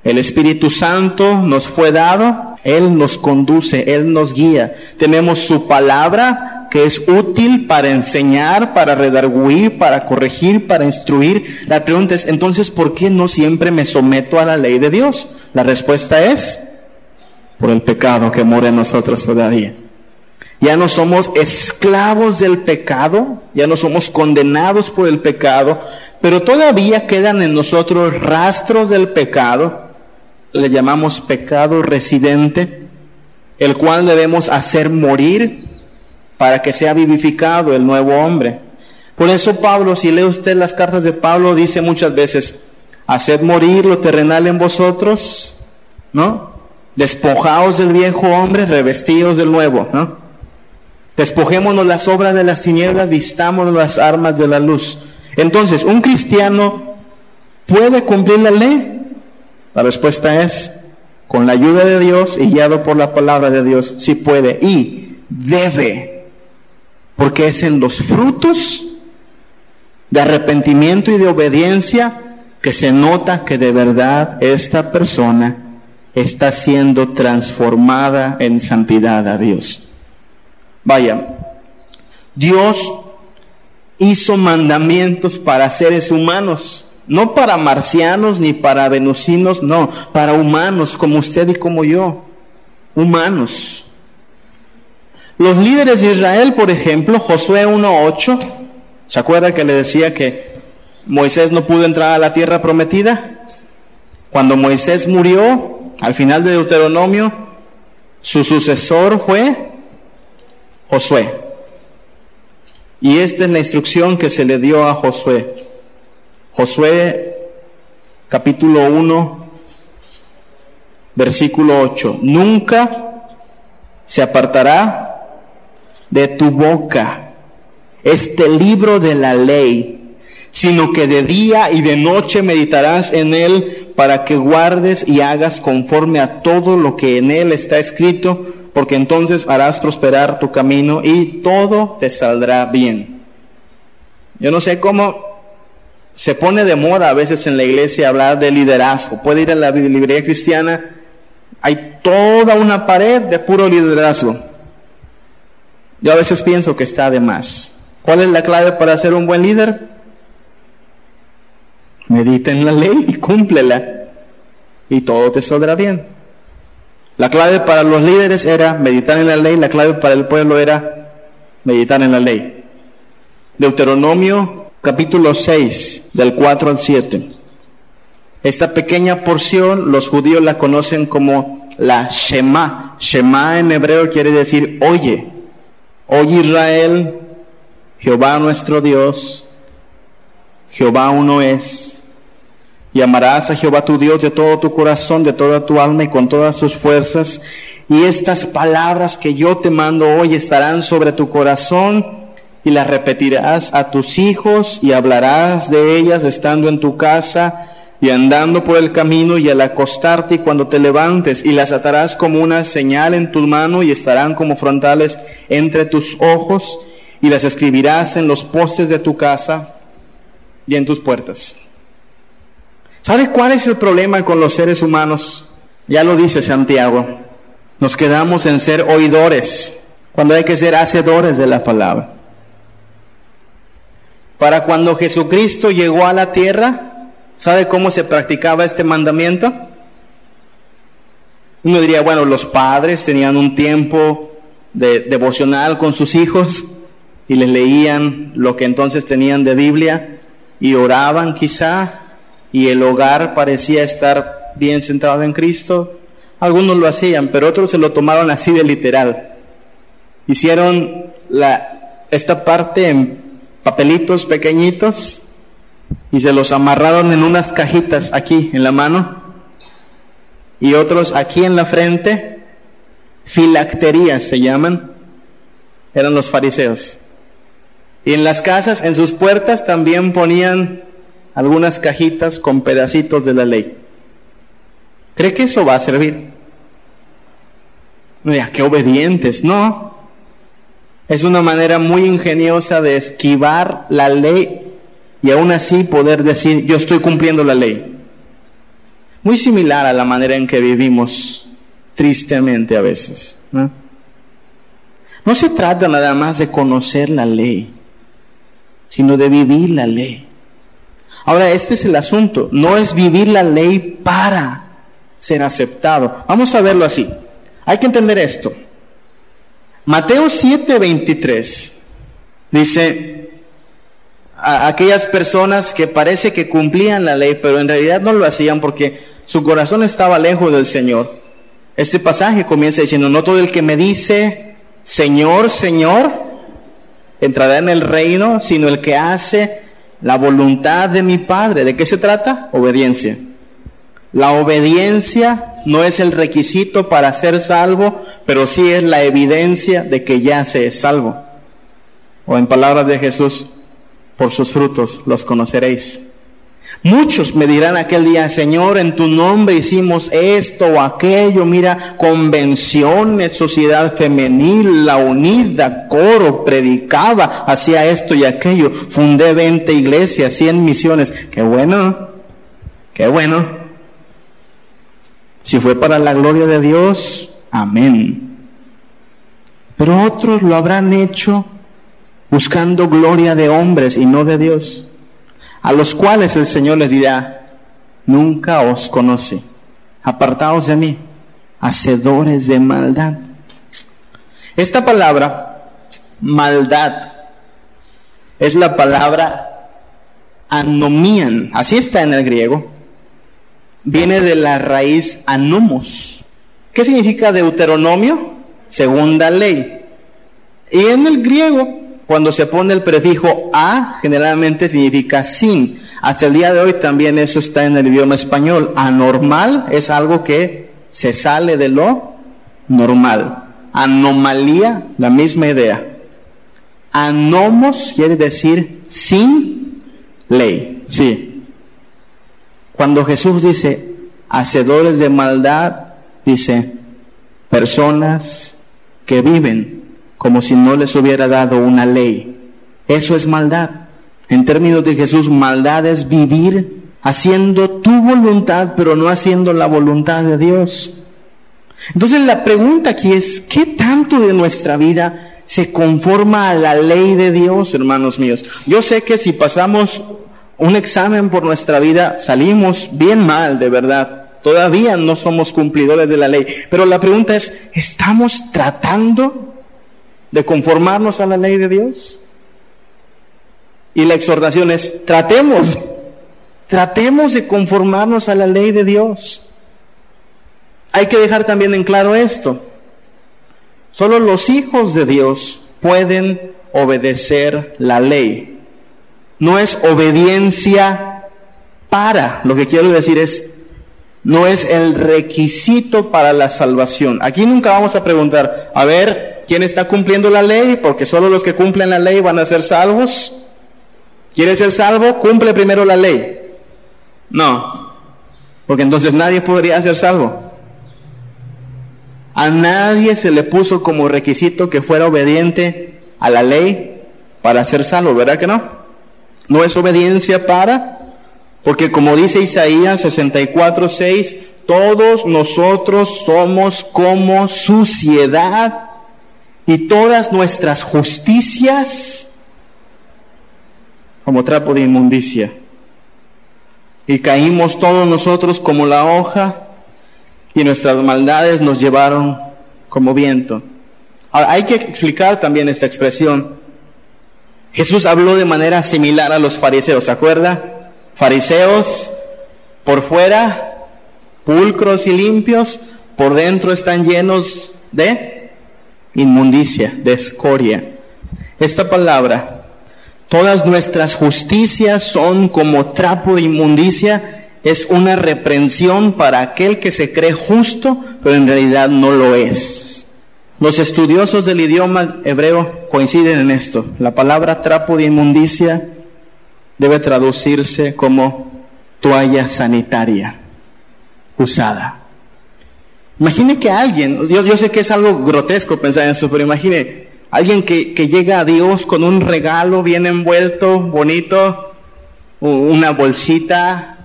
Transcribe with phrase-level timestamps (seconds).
[0.04, 4.76] El Espíritu Santo nos fue dado, Él nos conduce, Él nos guía.
[5.00, 11.46] Tenemos su palabra que es útil para enseñar, para redarguir, para corregir, para instruir.
[11.68, 15.30] La pregunta es, entonces, ¿por qué no siempre me someto a la ley de Dios?
[15.54, 16.60] La respuesta es,
[17.58, 19.74] por el pecado que mora en nosotros todavía.
[20.60, 25.80] Ya no somos esclavos del pecado, ya no somos condenados por el pecado,
[26.20, 29.92] pero todavía quedan en nosotros rastros del pecado,
[30.52, 32.86] le llamamos pecado residente,
[33.60, 35.74] el cual debemos hacer morir
[36.38, 38.60] para que sea vivificado el nuevo hombre.
[39.16, 42.64] Por eso Pablo, si lee usted las cartas de Pablo, dice muchas veces,
[43.08, 45.64] haced morir lo terrenal en vosotros,
[46.12, 46.52] ¿no?
[46.96, 50.18] Despojaos del viejo hombre, revestidos del nuevo, ¿no?
[51.18, 55.00] Despojémonos las obras de las tinieblas, vistámonos las armas de la luz.
[55.38, 56.96] Entonces, ¿un cristiano
[57.66, 59.02] puede cumplir la ley?
[59.74, 60.82] La respuesta es,
[61.28, 65.18] con la ayuda de Dios y guiado por la palabra de Dios, sí puede y
[65.30, 66.15] debe,
[67.16, 68.86] porque es en los frutos
[70.10, 75.58] de arrepentimiento y de obediencia que se nota que de verdad esta persona
[76.14, 79.88] está siendo transformada en santidad a Dios.
[80.84, 81.28] Vaya,
[82.34, 82.92] Dios
[83.98, 91.20] hizo mandamientos para seres humanos, no para marcianos ni para venusinos, no, para humanos como
[91.20, 92.24] usted y como yo,
[92.96, 93.85] humanos.
[95.38, 98.40] Los líderes de Israel, por ejemplo, Josué 1.8,
[99.08, 100.56] ¿se acuerda que le decía que
[101.06, 103.46] Moisés no pudo entrar a la tierra prometida?
[104.32, 107.34] Cuando Moisés murió, al final de Deuteronomio,
[108.22, 109.72] su sucesor fue
[110.90, 111.34] Josué.
[113.02, 115.54] Y esta es la instrucción que se le dio a Josué.
[116.54, 117.50] Josué
[118.30, 119.48] capítulo 1,
[121.14, 122.20] versículo 8.
[122.22, 123.26] Nunca
[124.06, 125.15] se apartará
[126.16, 127.34] de tu boca
[128.06, 130.16] este libro de la ley,
[130.50, 135.60] sino que de día y de noche meditarás en él para que guardes y hagas
[135.60, 141.02] conforme a todo lo que en él está escrito porque entonces harás prosperar tu camino
[141.04, 143.22] y todo te saldrá bien.
[144.40, 145.18] Yo no sé cómo
[146.14, 149.22] se pone de moda a veces en la iglesia hablar de liderazgo.
[149.22, 150.82] Puede ir a la librería cristiana,
[151.60, 154.55] hay toda una pared de puro liderazgo.
[156.02, 157.80] Yo a veces pienso que está de más.
[158.02, 159.90] ¿Cuál es la clave para ser un buen líder?
[162.08, 164.06] Medita en la ley y cúmplela
[164.90, 166.06] y todo te saldrá bien.
[167.18, 170.60] La clave para los líderes era meditar en la ley, la clave para el pueblo
[170.60, 171.14] era
[171.64, 172.64] meditar en la ley.
[173.58, 177.30] Deuteronomio capítulo 6, del 4 al 7.
[178.44, 182.98] Esta pequeña porción los judíos la conocen como la Shema.
[183.00, 185.35] Shema en hebreo quiere decir oye.
[186.08, 187.20] Oye Israel,
[187.98, 189.46] Jehová nuestro Dios,
[190.70, 192.06] Jehová uno es.
[192.94, 196.08] Y amarás a Jehová tu Dios de todo tu corazón, de toda tu alma y
[196.08, 197.42] con todas tus fuerzas.
[197.90, 202.06] Y estas palabras que yo te mando hoy estarán sobre tu corazón
[202.64, 207.68] y las repetirás a tus hijos y hablarás de ellas estando en tu casa
[208.02, 212.16] y andando por el camino y al acostarte y cuando te levantes y las atarás
[212.16, 215.18] como una señal en tu mano y estarán como frontales
[215.50, 216.86] entre tus ojos
[217.22, 219.76] y las escribirás en los postes de tu casa
[220.68, 221.56] y en tus puertas.
[223.02, 225.52] ¿Sabes cuál es el problema con los seres humanos?
[225.88, 227.20] Ya lo dice Santiago.
[227.80, 232.14] Nos quedamos en ser oidores cuando hay que ser hacedores de la palabra.
[234.38, 236.95] Para cuando Jesucristo llegó a la tierra,
[237.38, 239.54] ¿sabe cómo se practicaba este mandamiento?
[241.64, 244.32] Uno diría, bueno, los padres tenían un tiempo
[244.74, 246.66] de devocional con sus hijos
[247.28, 250.20] y les leían lo que entonces tenían de Biblia
[250.60, 252.02] y oraban quizá
[252.52, 256.00] y el hogar parecía estar bien centrado en Cristo.
[256.40, 259.36] Algunos lo hacían, pero otros se lo tomaron así de literal.
[260.28, 261.08] Hicieron
[262.12, 263.20] esta parte en
[263.64, 265.24] papelitos pequeñitos
[266.16, 269.22] y se los amarraron en unas cajitas aquí en la mano
[270.62, 272.40] y otros aquí en la frente.
[273.26, 274.94] Filacterías se llaman.
[275.94, 277.02] Eran los fariseos.
[278.06, 280.86] Y en las casas, en sus puertas también ponían
[281.34, 283.76] algunas cajitas con pedacitos de la ley.
[285.16, 286.30] ¿Cree que eso va a servir?
[288.24, 289.98] Mira, qué obedientes, no.
[291.10, 294.65] Es una manera muy ingeniosa de esquivar la ley
[295.22, 297.96] y aún así poder decir, yo estoy cumpliendo la ley.
[299.24, 301.48] Muy similar a la manera en que vivimos
[301.96, 303.40] tristemente a veces.
[303.52, 303.72] ¿no?
[305.34, 307.74] se trata nada más de conocer la ley,
[308.88, 310.28] sino de vivir la ley.
[311.26, 312.50] Ahora, este es el asunto.
[312.52, 314.66] No es vivir la ley para
[315.18, 316.24] ser aceptado.
[316.28, 317.10] Vamos a verlo así.
[317.66, 318.54] Hay que entender esto.
[319.86, 321.74] Mateo 7:23
[322.52, 323.25] dice,
[324.46, 328.62] a aquellas personas que parece que cumplían la ley, pero en realidad no lo hacían
[328.62, 331.10] porque su corazón estaba lejos del Señor.
[331.76, 336.12] Este pasaje comienza diciendo, no todo el que me dice, Señor, Señor,
[337.22, 339.62] entrará en el reino, sino el que hace
[340.02, 341.66] la voluntad de mi Padre.
[341.66, 342.50] ¿De qué se trata?
[342.52, 343.18] Obediencia.
[344.14, 350.04] La obediencia no es el requisito para ser salvo, pero sí es la evidencia de
[350.04, 351.18] que ya se es salvo.
[352.28, 353.50] O en palabras de Jesús,
[354.18, 356.04] por sus frutos los conoceréis.
[356.84, 363.34] Muchos me dirán aquel día, Señor, en tu nombre hicimos esto o aquello, mira, convenciones,
[363.34, 371.12] sociedad femenil, la unida, coro, predicaba, hacía esto y aquello, fundé 20 iglesias, 100 misiones.
[371.32, 372.10] Qué bueno,
[372.94, 373.48] qué bueno.
[375.42, 378.38] Si fue para la gloria de Dios, amén.
[379.78, 381.46] Pero otros lo habrán hecho
[382.30, 384.88] buscando gloria de hombres y no de Dios
[385.66, 387.48] a los cuales el Señor les dirá,
[388.06, 389.42] nunca os conoce,
[390.04, 391.00] apartaos de mí,
[391.60, 393.16] hacedores de maldad.
[394.56, 395.72] Esta palabra,
[396.22, 397.14] maldad,
[398.38, 399.72] es la palabra
[400.50, 402.70] anomían, así está en el griego,
[403.84, 406.24] viene de la raíz anomos.
[406.74, 408.36] ¿Qué significa Deuteronomio?
[408.68, 409.84] Segunda ley.
[410.72, 415.80] Y en el griego cuando se pone el prefijo a, generalmente significa sin.
[416.02, 418.74] Hasta el día de hoy también eso está en el idioma español.
[418.76, 422.14] Anormal es algo que se sale de lo
[422.68, 423.46] normal.
[423.74, 425.98] Anomalía, la misma idea.
[426.92, 429.84] Anomos quiere decir sin
[430.30, 430.84] ley.
[430.86, 431.44] Sí.
[432.74, 433.96] Cuando Jesús dice
[434.30, 436.74] hacedores de maldad, dice
[437.50, 438.60] personas
[439.06, 439.85] que viven
[440.26, 442.52] como si no les hubiera dado una ley.
[442.88, 443.70] Eso es maldad.
[444.28, 450.24] En términos de Jesús, maldad es vivir haciendo tu voluntad, pero no haciendo la voluntad
[450.24, 450.94] de Dios.
[451.94, 457.14] Entonces la pregunta aquí es, ¿qué tanto de nuestra vida se conforma a la ley
[457.14, 458.44] de Dios, hermanos míos?
[458.66, 460.02] Yo sé que si pasamos
[460.58, 464.24] un examen por nuestra vida, salimos bien mal, de verdad.
[464.42, 466.48] Todavía no somos cumplidores de la ley.
[466.72, 469.52] Pero la pregunta es, ¿estamos tratando
[470.32, 472.20] de conformarnos a la ley de Dios.
[473.94, 475.80] Y la exhortación es, tratemos,
[476.68, 479.50] tratemos de conformarnos a la ley de Dios.
[480.92, 482.62] Hay que dejar también en claro esto.
[483.92, 488.60] Solo los hijos de Dios pueden obedecer la ley.
[489.40, 491.30] No es obediencia
[491.90, 493.54] para, lo que quiero decir es,
[494.26, 497.20] no es el requisito para la salvación.
[497.22, 500.80] Aquí nunca vamos a preguntar, a ver, ¿quién está cumpliendo la ley?
[500.82, 503.44] Porque solo los que cumplen la ley van a ser salvos.
[504.34, 505.20] ¿Quieres ser salvo?
[505.20, 506.40] Cumple primero la ley.
[507.30, 507.94] No,
[508.68, 510.52] porque entonces nadie podría ser salvo.
[512.34, 517.02] A nadie se le puso como requisito que fuera obediente a la ley
[517.42, 518.64] para ser salvo, ¿verdad que no?
[519.48, 520.96] No es obediencia para
[521.66, 528.85] porque como dice Isaías 64, 6, todos nosotros somos como suciedad
[529.68, 532.30] y todas nuestras justicias
[534.24, 535.54] como trapo de inmundicia.
[537.08, 539.68] Y caímos todos nosotros como la hoja
[540.54, 542.40] y nuestras maldades nos llevaron
[542.90, 543.62] como viento.
[544.32, 546.56] hay que explicar también esta expresión.
[547.72, 550.92] Jesús habló de manera similar a los fariseos, ¿se acuerda?
[551.16, 552.12] Fariseos
[552.84, 553.86] por fuera,
[554.46, 555.82] pulcros y limpios,
[556.16, 558.45] por dentro están llenos de
[559.16, 560.98] inmundicia, de escoria.
[561.60, 562.68] Esta palabra,
[563.30, 570.14] todas nuestras justicias son como trapo de inmundicia, es una reprensión para aquel que se
[570.14, 573.08] cree justo, pero en realidad no lo es.
[573.60, 576.86] Los estudiosos del idioma hebreo coinciden en esto.
[577.00, 578.90] La palabra trapo de inmundicia
[579.78, 581.52] debe traducirse como
[582.02, 583.40] toalla sanitaria
[584.38, 585.05] usada.
[586.20, 590.08] Imagine que alguien, yo, yo sé que es algo grotesco pensar en eso, pero imagine
[590.32, 594.74] alguien que, que llega a Dios con un regalo bien envuelto, bonito,
[595.42, 596.96] una bolsita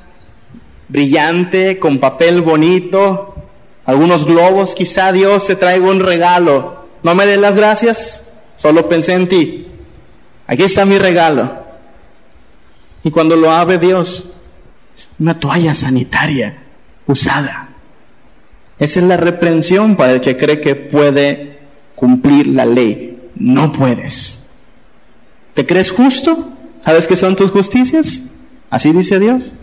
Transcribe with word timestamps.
brillante, 0.88 1.79
con 1.79 1.99
papel 1.99 2.42
bonito, 2.42 3.35
algunos 3.85 4.25
globos, 4.25 4.75
quizá 4.75 5.12
Dios 5.12 5.46
te 5.46 5.57
traiga 5.57 5.87
un 5.87 6.01
regalo. 6.01 6.87
No 7.03 7.14
me 7.14 7.27
den 7.27 7.40
las 7.40 7.57
gracias, 7.57 8.27
solo 8.55 8.88
pensé 8.88 9.14
en 9.14 9.29
ti. 9.29 9.66
Aquí 10.46 10.62
está 10.62 10.85
mi 10.85 10.99
regalo. 10.99 11.51
Y 13.03 13.11
cuando 13.11 13.37
lo 13.37 13.51
abre 13.51 13.79
Dios, 13.79 14.33
es 14.94 15.11
una 15.18 15.38
toalla 15.38 15.75
sanitaria 15.75 16.62
usada. 17.07 17.69
Esa 18.80 19.00
es 19.00 19.06
la 19.06 19.18
reprensión 19.18 19.94
para 19.94 20.12
el 20.12 20.20
que 20.22 20.38
cree 20.38 20.58
que 20.58 20.74
puede 20.74 21.58
cumplir 21.94 22.46
la 22.48 22.64
ley. 22.64 23.30
No 23.36 23.70
puedes. 23.72 24.46
¿Te 25.52 25.66
crees 25.66 25.92
justo? 25.92 26.48
¿Sabes 26.84 27.06
qué 27.06 27.14
son 27.14 27.36
tus 27.36 27.50
justicias? 27.50 28.22
Así 28.70 28.92
dice 28.92 29.20
Dios. 29.20 29.54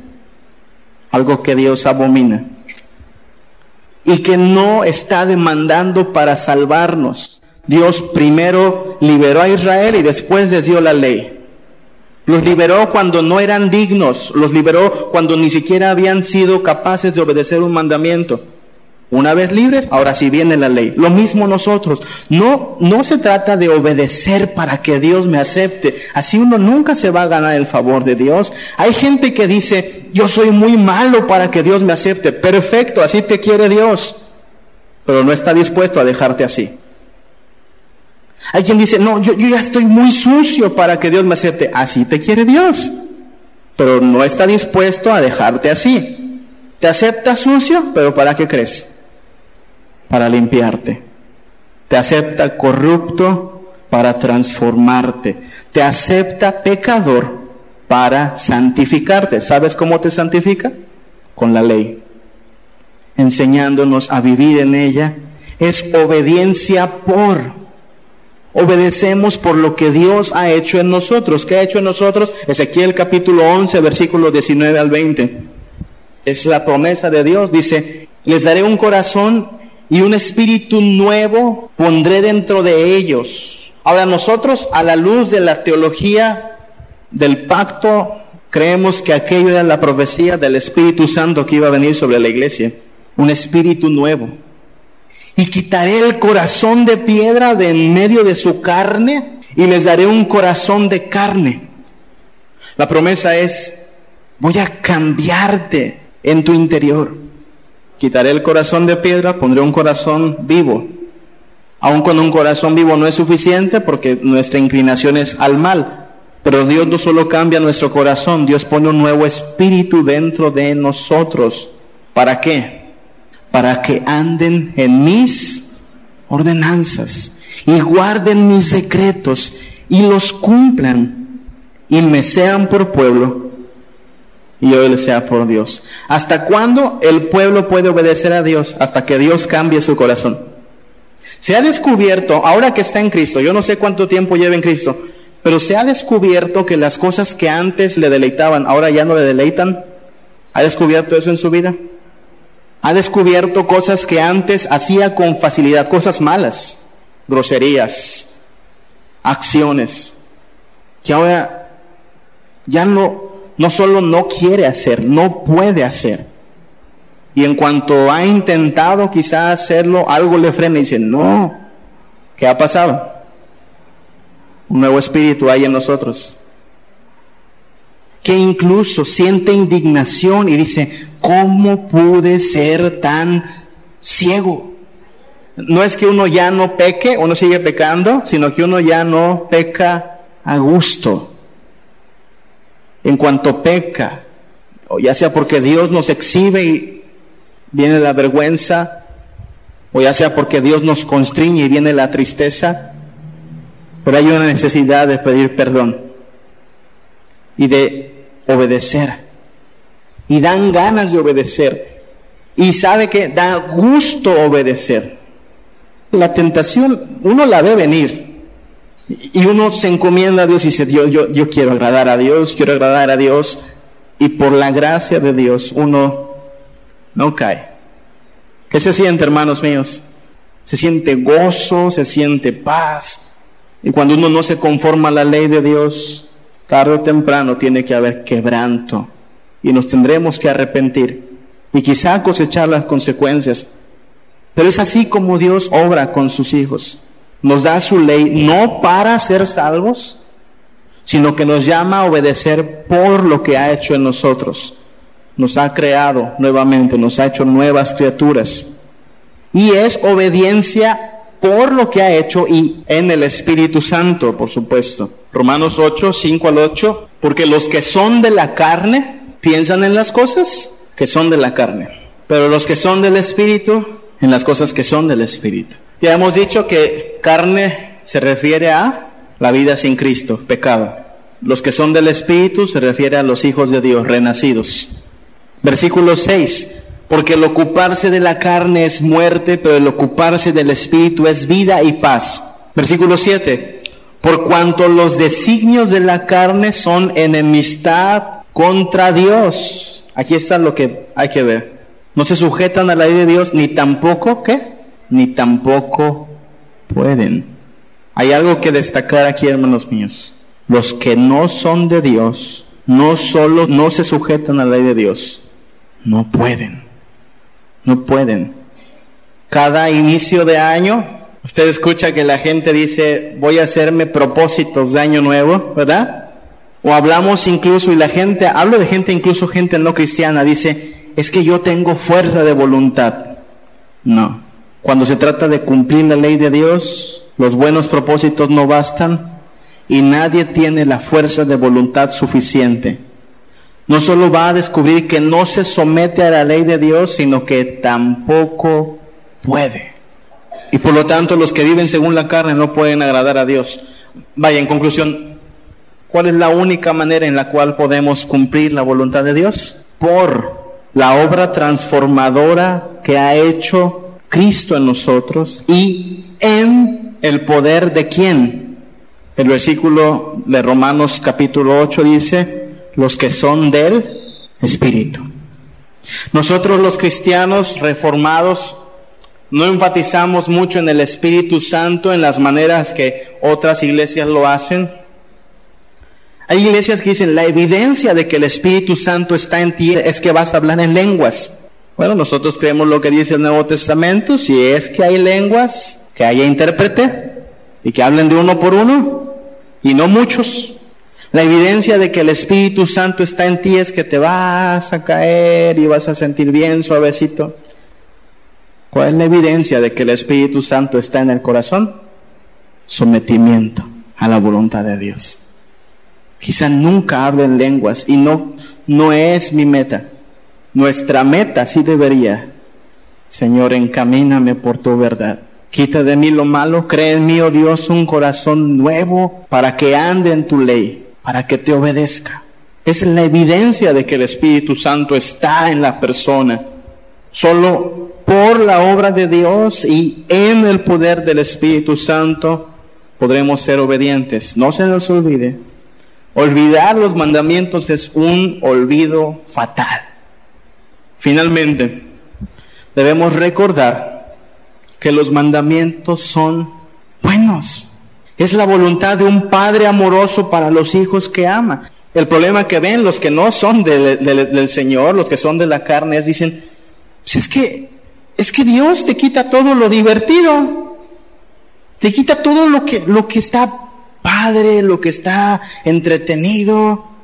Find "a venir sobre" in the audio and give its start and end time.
91.67-92.19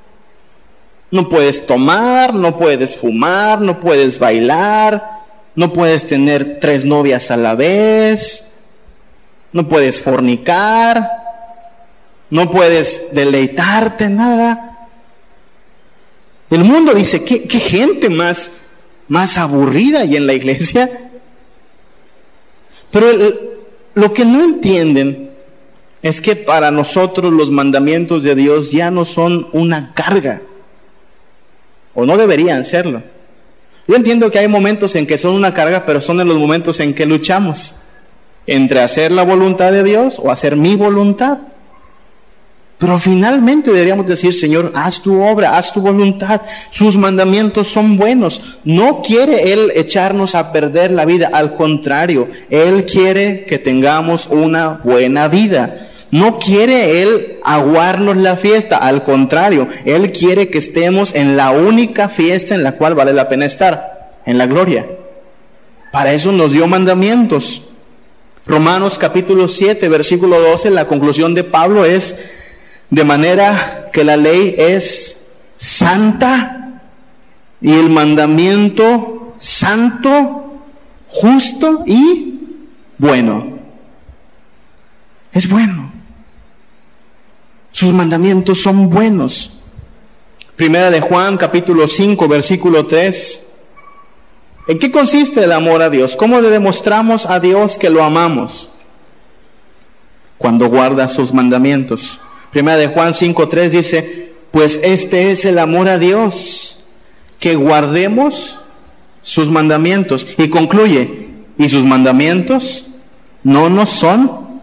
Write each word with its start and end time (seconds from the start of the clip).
No 1.14 1.30
puedes 1.30 1.68
tomar, 1.68 2.34
no 2.34 2.57
puedes 2.57 2.97
fumar, 2.97 3.61
no 3.61 3.80
puedes 3.80 4.18
bailar, 4.18 5.22
no 5.53 5.72
puedes 5.72 6.05
tener 6.05 6.57
tres 6.59 6.86
novias 6.86 7.30
a 7.30 7.38
la 7.38 7.53
vez, 7.53 8.47
no 9.51 9.68
puedes 9.68 10.01
fornicar, 10.01 11.07
no 12.32 12.49
puedes 12.49 13.09
deleitarte, 13.11 14.09
nada. 14.09 14.88
El 16.49 16.64
mundo 16.64 16.95
dice, 16.95 17.24
¿qué, 17.24 17.43
qué 17.43 17.59
gente 17.59 18.09
más, 18.09 18.51
más 19.07 19.38
aburrida 19.38 20.05
y 20.05 20.16
en 20.16 20.26
la 20.26 20.34
iglesia? 20.34 21.11
Pero 22.89 23.05
lo 23.93 24.11
que 24.14 24.26
no 24.26 24.43
entienden 24.43 25.30
es 26.01 26.22
que 26.22 26.36
para 26.36 26.72
nosotros 26.72 27.32
los 27.32 27.51
mandamientos 27.51 28.24
de 28.24 28.34
Dios 28.34 28.72
ya 28.72 28.89
no 28.89 29.05
son 29.05 29.49
una 29.53 29.93
carga, 29.93 30.41
o 31.93 32.05
no 32.05 32.17
deberían 32.17 32.65
serlo. 32.65 33.03
Yo 33.87 33.95
entiendo 33.95 34.31
que 34.31 34.39
hay 34.39 34.47
momentos 34.47 34.95
en 34.95 35.05
que 35.05 35.17
son 35.17 35.35
una 35.35 35.53
carga, 35.53 35.85
pero 35.85 35.99
son 35.99 36.21
en 36.21 36.27
los 36.27 36.37
momentos 36.37 36.79
en 36.79 36.93
que 36.93 37.05
luchamos 37.05 37.75
entre 38.47 38.81
hacer 38.81 39.11
la 39.11 39.23
voluntad 39.23 39.71
de 39.71 39.83
Dios 39.83 40.19
o 40.23 40.31
hacer 40.31 40.55
mi 40.55 40.75
voluntad. 40.75 41.39
Pero 42.77 42.99
finalmente 42.99 43.71
deberíamos 43.71 44.05
decir, 44.05 44.33
Señor, 44.33 44.73
haz 44.75 45.01
tu 45.01 45.21
obra, 45.21 45.57
haz 45.57 45.71
tu 45.71 45.79
voluntad. 45.79 46.41
Sus 46.69 46.97
mandamientos 46.97 47.69
son 47.69 47.97
buenos. 47.97 48.59
No 48.65 49.01
quiere 49.01 49.53
Él 49.53 49.71
echarnos 49.75 50.35
a 50.35 50.51
perder 50.51 50.91
la 50.91 51.05
vida. 51.05 51.29
Al 51.31 51.53
contrario, 51.53 52.27
Él 52.49 52.83
quiere 52.83 53.45
que 53.45 53.57
tengamos 53.57 54.27
una 54.27 54.81
buena 54.83 55.29
vida. 55.29 55.92
No 56.14 56.38
quiere 56.38 57.01
Él 57.01 57.39
aguarnos 57.43 58.18
la 58.18 58.38
fiesta. 58.38 58.78
Al 58.78 59.01
contrario, 59.01 59.68
Él 59.84 60.11
quiere 60.11 60.51
que 60.51 60.59
estemos 60.59 61.16
en 61.16 61.36
la 61.36 61.49
única 61.49 62.07
fiesta 62.07 62.53
en 62.53 62.61
la 62.61 62.74
cual 62.74 62.93
vale 62.93 63.14
la 63.14 63.30
pena 63.30 63.47
estar, 63.47 64.20
en 64.24 64.38
la 64.38 64.45
gloria. 64.45 64.86
Para 65.91 66.14
eso 66.14 66.32
nos 66.32 66.51
dio 66.51 66.68
mandamientos. 66.68 67.68
Romanos 68.45 68.99
capítulo 68.99 69.47
7, 69.47 69.89
versículo 69.89 70.39
12, 70.39 70.70
la 70.70 70.86
conclusión 70.86 71.34
de 71.34 71.45
Pablo 71.45 71.84
es, 71.84 72.16
de 72.91 73.03
manera 73.03 73.89
que 73.91 74.03
la 74.03 74.16
ley 74.16 74.53
es 74.55 75.26
santa 75.55 76.80
y 77.59 77.74
el 77.74 77.89
mandamiento 77.89 79.34
santo, 79.38 80.59
justo 81.07 81.84
y 81.88 82.39
bueno. 82.99 83.57
Es 85.32 85.49
bueno. 85.49 85.92
Sus 87.84 87.91
mandamientos 87.91 88.61
son 88.61 88.89
buenos. 88.89 89.51
Primera 90.55 90.89
de 90.89 91.01
Juan 91.01 91.36
capítulo 91.36 91.86
5 91.86 92.29
versículo 92.29 92.86
3. 92.88 93.47
¿En 94.69 94.79
qué 94.79 94.89
consiste 94.89 95.43
el 95.43 95.51
amor 95.51 95.81
a 95.81 95.89
Dios? 95.89 96.15
¿Cómo 96.15 96.39
le 96.39 96.49
demostramos 96.49 97.25
a 97.25 97.41
Dios 97.41 97.77
que 97.77 97.89
lo 97.89 98.01
amamos? 98.01 98.69
Cuando 100.38 100.69
guarda 100.69 101.09
sus 101.09 101.34
mandamientos. 101.34 102.21
Primera 102.51 102.77
de 102.77 102.88
Juan 102.88 103.11
5.3 103.11 103.69
dice, 103.71 104.31
pues 104.51 104.79
este 104.81 105.31
es 105.31 105.43
el 105.43 105.59
amor 105.59 105.89
a 105.89 105.97
Dios, 105.97 106.86
que 107.38 107.55
guardemos 107.55 108.61
sus 109.23 109.49
mandamientos. 109.49 110.25
Y 110.38 110.47
concluye, 110.47 111.31
y 111.57 111.67
sus 111.67 111.84
mandamientos 111.84 112.95
no 113.43 113.69
nos 113.69 113.89
son 113.89 114.61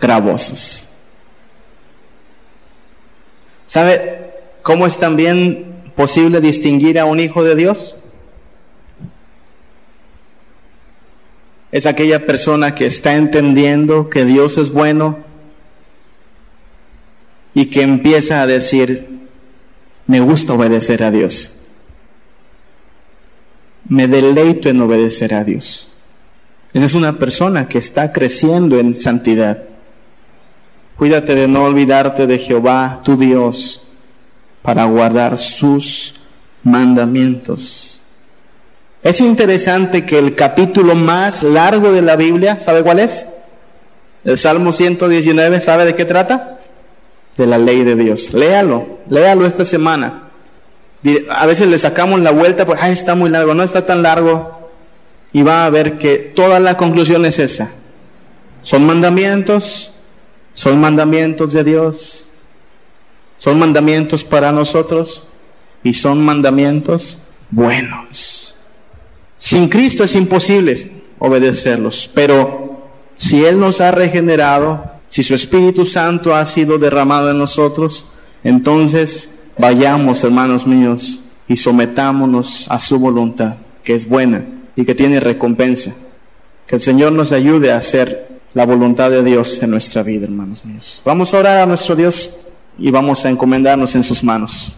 gravosos. 0.00 0.90
¿Sabe 3.66 4.32
cómo 4.62 4.86
es 4.86 4.98
también 4.98 5.66
posible 5.96 6.40
distinguir 6.40 6.98
a 6.98 7.04
un 7.04 7.20
hijo 7.20 7.44
de 7.44 7.54
Dios? 7.54 7.96
Es 11.72 11.86
aquella 11.86 12.26
persona 12.26 12.74
que 12.74 12.86
está 12.86 13.14
entendiendo 13.14 14.08
que 14.08 14.24
Dios 14.24 14.58
es 14.58 14.70
bueno, 14.70 15.24
y 17.54 17.66
que 17.66 17.82
empieza 17.82 18.42
a 18.42 18.46
decir, 18.46 19.06
me 20.06 20.20
gusta 20.20 20.52
obedecer 20.52 21.04
a 21.04 21.10
Dios. 21.10 21.60
Me 23.88 24.08
deleito 24.08 24.68
en 24.68 24.80
obedecer 24.82 25.34
a 25.34 25.44
Dios. 25.44 25.88
Esa 26.72 26.86
es 26.86 26.94
una 26.94 27.18
persona 27.18 27.68
que 27.68 27.78
está 27.78 28.12
creciendo 28.12 28.78
en 28.80 28.96
santidad. 28.96 29.62
Cuídate 30.96 31.34
de 31.34 31.48
no 31.48 31.64
olvidarte 31.64 32.26
de 32.26 32.38
Jehová, 32.38 33.00
tu 33.04 33.16
Dios, 33.16 33.88
para 34.62 34.84
guardar 34.84 35.36
sus 35.38 36.14
mandamientos. 36.62 38.04
Es 39.02 39.20
interesante 39.20 40.06
que 40.06 40.18
el 40.18 40.34
capítulo 40.34 40.94
más 40.94 41.42
largo 41.42 41.92
de 41.92 42.02
la 42.02 42.16
Biblia, 42.16 42.58
¿sabe 42.58 42.82
cuál 42.82 43.00
es? 43.00 43.28
El 44.24 44.38
Salmo 44.38 44.72
119, 44.72 45.60
¿sabe 45.60 45.84
de 45.84 45.94
qué 45.94 46.04
trata? 46.04 46.54
de 47.36 47.46
la 47.46 47.58
ley 47.58 47.84
de 47.84 47.96
Dios. 47.96 48.32
Léalo, 48.32 48.98
léalo 49.08 49.46
esta 49.46 49.64
semana. 49.64 50.22
A 51.30 51.46
veces 51.46 51.68
le 51.68 51.78
sacamos 51.78 52.20
la 52.20 52.30
vuelta 52.30 52.64
porque, 52.64 52.82
ay, 52.82 52.92
está 52.92 53.14
muy 53.14 53.30
largo, 53.30 53.54
no 53.54 53.62
está 53.62 53.84
tan 53.84 54.02
largo. 54.02 54.70
Y 55.32 55.42
va 55.42 55.66
a 55.66 55.70
ver 55.70 55.98
que 55.98 56.16
toda 56.18 56.60
la 56.60 56.76
conclusión 56.76 57.24
es 57.26 57.38
esa. 57.38 57.72
Son 58.62 58.86
mandamientos, 58.86 59.93
son 60.54 60.80
mandamientos 60.80 61.52
de 61.52 61.64
Dios, 61.64 62.28
son 63.38 63.58
mandamientos 63.58 64.24
para 64.24 64.52
nosotros 64.52 65.28
y 65.82 65.94
son 65.94 66.24
mandamientos 66.24 67.18
buenos. 67.50 68.56
Sin 69.36 69.68
Cristo 69.68 70.04
es 70.04 70.14
imposible 70.14 71.02
obedecerlos, 71.18 72.10
pero 72.14 72.88
si 73.16 73.44
Él 73.44 73.58
nos 73.58 73.80
ha 73.80 73.90
regenerado, 73.90 74.92
si 75.08 75.22
su 75.22 75.34
Espíritu 75.34 75.84
Santo 75.84 76.34
ha 76.34 76.44
sido 76.44 76.78
derramado 76.78 77.30
en 77.30 77.38
nosotros, 77.38 78.06
entonces 78.42 79.34
vayamos, 79.58 80.24
hermanos 80.24 80.66
míos, 80.66 81.24
y 81.46 81.56
sometámonos 81.56 82.66
a 82.70 82.78
su 82.78 82.98
voluntad, 82.98 83.56
que 83.82 83.94
es 83.94 84.08
buena 84.08 84.46
y 84.76 84.84
que 84.84 84.94
tiene 84.94 85.20
recompensa. 85.20 85.94
Que 86.66 86.76
el 86.76 86.80
Señor 86.80 87.12
nos 87.12 87.32
ayude 87.32 87.70
a 87.70 87.76
hacer 87.76 88.33
la 88.54 88.64
voluntad 88.64 89.10
de 89.10 89.22
Dios 89.22 89.60
en 89.62 89.70
nuestra 89.70 90.02
vida, 90.02 90.24
hermanos 90.24 90.64
míos. 90.64 91.02
Vamos 91.04 91.34
a 91.34 91.38
orar 91.38 91.58
a 91.58 91.66
nuestro 91.66 91.96
Dios 91.96 92.46
y 92.78 92.90
vamos 92.90 93.24
a 93.24 93.30
encomendarnos 93.30 93.94
en 93.94 94.04
sus 94.04 94.22
manos. 94.22 94.74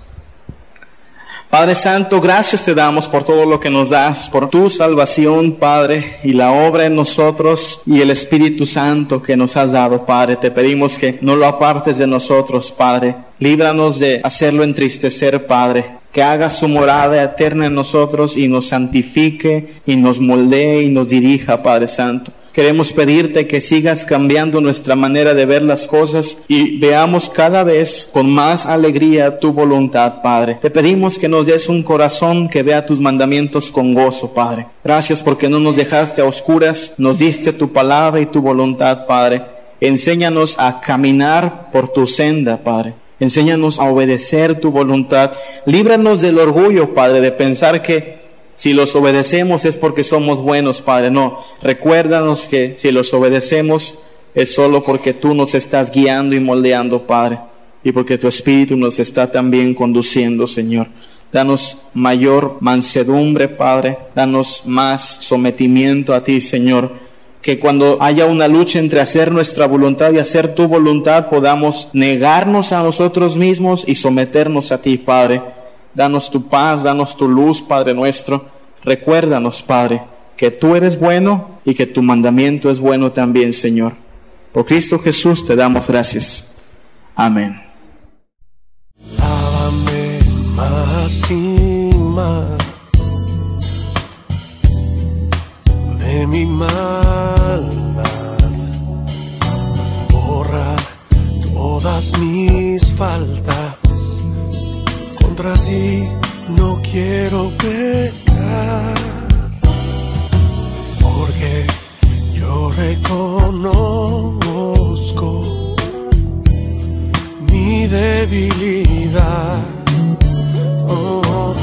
Padre 1.50 1.76
Santo, 1.76 2.20
gracias 2.20 2.64
te 2.64 2.74
damos 2.74 3.06
por 3.06 3.22
todo 3.22 3.46
lo 3.46 3.60
que 3.60 3.70
nos 3.70 3.90
das, 3.90 4.28
por 4.28 4.50
tu 4.50 4.68
salvación, 4.68 5.52
Padre, 5.52 6.16
y 6.24 6.32
la 6.32 6.50
obra 6.50 6.86
en 6.86 6.96
nosotros 6.96 7.82
y 7.86 8.00
el 8.00 8.10
Espíritu 8.10 8.66
Santo 8.66 9.22
que 9.22 9.36
nos 9.36 9.56
has 9.56 9.72
dado, 9.72 10.04
Padre. 10.04 10.36
Te 10.36 10.50
pedimos 10.50 10.98
que 10.98 11.18
no 11.22 11.36
lo 11.36 11.46
apartes 11.46 11.98
de 11.98 12.06
nosotros, 12.06 12.72
Padre. 12.72 13.14
Líbranos 13.38 14.00
de 14.00 14.20
hacerlo 14.24 14.64
entristecer, 14.64 15.46
Padre. 15.46 15.98
Que 16.10 16.22
haga 16.22 16.50
su 16.50 16.66
morada 16.66 17.22
eterna 17.22 17.66
en 17.66 17.74
nosotros 17.74 18.36
y 18.36 18.48
nos 18.48 18.68
santifique 18.68 19.74
y 19.86 19.96
nos 19.96 20.18
moldee 20.18 20.82
y 20.82 20.88
nos 20.88 21.10
dirija, 21.10 21.62
Padre 21.62 21.86
Santo. 21.86 22.32
Queremos 22.56 22.90
pedirte 22.94 23.46
que 23.46 23.60
sigas 23.60 24.06
cambiando 24.06 24.62
nuestra 24.62 24.96
manera 24.96 25.34
de 25.34 25.44
ver 25.44 25.60
las 25.60 25.86
cosas 25.86 26.38
y 26.48 26.78
veamos 26.78 27.28
cada 27.28 27.64
vez 27.64 28.08
con 28.10 28.30
más 28.30 28.64
alegría 28.64 29.38
tu 29.38 29.52
voluntad, 29.52 30.22
Padre. 30.22 30.56
Te 30.62 30.70
pedimos 30.70 31.18
que 31.18 31.28
nos 31.28 31.44
des 31.44 31.68
un 31.68 31.82
corazón 31.82 32.48
que 32.48 32.62
vea 32.62 32.86
tus 32.86 32.98
mandamientos 32.98 33.70
con 33.70 33.92
gozo, 33.92 34.32
Padre. 34.32 34.68
Gracias 34.82 35.22
porque 35.22 35.50
no 35.50 35.60
nos 35.60 35.76
dejaste 35.76 36.22
a 36.22 36.24
oscuras, 36.24 36.94
nos 36.96 37.18
diste 37.18 37.52
tu 37.52 37.74
palabra 37.74 38.22
y 38.22 38.26
tu 38.26 38.40
voluntad, 38.40 39.04
Padre. 39.06 39.42
Enséñanos 39.78 40.56
a 40.58 40.80
caminar 40.80 41.70
por 41.70 41.88
tu 41.88 42.06
senda, 42.06 42.64
Padre. 42.64 42.94
Enséñanos 43.20 43.78
a 43.78 43.84
obedecer 43.84 44.60
tu 44.60 44.70
voluntad. 44.70 45.32
Líbranos 45.66 46.22
del 46.22 46.38
orgullo, 46.38 46.94
Padre, 46.94 47.20
de 47.20 47.32
pensar 47.32 47.82
que 47.82 48.15
si 48.56 48.72
los 48.72 48.96
obedecemos 48.96 49.64
es 49.66 49.76
porque 49.76 50.02
somos 50.02 50.40
buenos, 50.40 50.82
Padre. 50.82 51.10
No, 51.10 51.44
recuérdanos 51.62 52.48
que 52.48 52.74
si 52.76 52.90
los 52.90 53.14
obedecemos 53.14 54.02
es 54.34 54.52
solo 54.52 54.82
porque 54.82 55.12
tú 55.12 55.34
nos 55.34 55.54
estás 55.54 55.90
guiando 55.90 56.34
y 56.34 56.40
moldeando, 56.40 57.06
Padre. 57.06 57.38
Y 57.84 57.92
porque 57.92 58.18
tu 58.18 58.26
Espíritu 58.26 58.76
nos 58.76 58.98
está 58.98 59.30
también 59.30 59.74
conduciendo, 59.74 60.46
Señor. 60.46 60.88
Danos 61.30 61.78
mayor 61.92 62.56
mansedumbre, 62.60 63.46
Padre. 63.46 63.98
Danos 64.14 64.62
más 64.64 65.18
sometimiento 65.20 66.14
a 66.14 66.24
ti, 66.24 66.40
Señor 66.40 67.06
que 67.46 67.60
cuando 67.60 67.98
haya 68.02 68.26
una 68.26 68.48
lucha 68.48 68.80
entre 68.80 69.00
hacer 69.00 69.30
nuestra 69.30 69.68
voluntad 69.68 70.10
y 70.10 70.18
hacer 70.18 70.56
tu 70.56 70.66
voluntad, 70.66 71.28
podamos 71.28 71.90
negarnos 71.92 72.72
a 72.72 72.82
nosotros 72.82 73.36
mismos 73.36 73.84
y 73.86 73.94
someternos 73.94 74.72
a 74.72 74.82
ti, 74.82 74.98
Padre. 74.98 75.40
Danos 75.96 76.30
tu 76.30 76.46
paz, 76.46 76.82
danos 76.82 77.16
tu 77.16 77.26
luz, 77.26 77.62
Padre 77.62 77.94
nuestro. 77.94 78.44
Recuérdanos, 78.84 79.62
Padre, 79.62 80.02
que 80.36 80.50
tú 80.50 80.76
eres 80.76 81.00
bueno 81.00 81.58
y 81.64 81.74
que 81.74 81.86
tu 81.86 82.02
mandamiento 82.02 82.70
es 82.70 82.80
bueno 82.80 83.12
también, 83.12 83.54
Señor. 83.54 83.94
Por 84.52 84.66
Cristo 84.66 84.98
Jesús 84.98 85.42
te 85.42 85.56
damos 85.56 85.88
gracias. 85.88 86.54
Amén. 87.14 87.62
más 90.54 91.30
y 91.30 91.90
más 91.94 92.58
de 95.98 96.26
mi 96.26 96.44
maldad. 96.44 98.04
Borra 100.10 100.76
todas 101.54 102.18
mis 102.18 102.84
faltas 102.92 103.85
contra 105.46 105.62
ti 105.64 106.08
no 106.56 106.80
quiero 106.82 107.50
pecar, 107.58 108.94
porque 111.00 111.66
yo 112.34 112.70
reconozco 112.76 114.16
mi 117.48 117.86
debilidad. 117.86 119.60
Oh, 120.88 121.54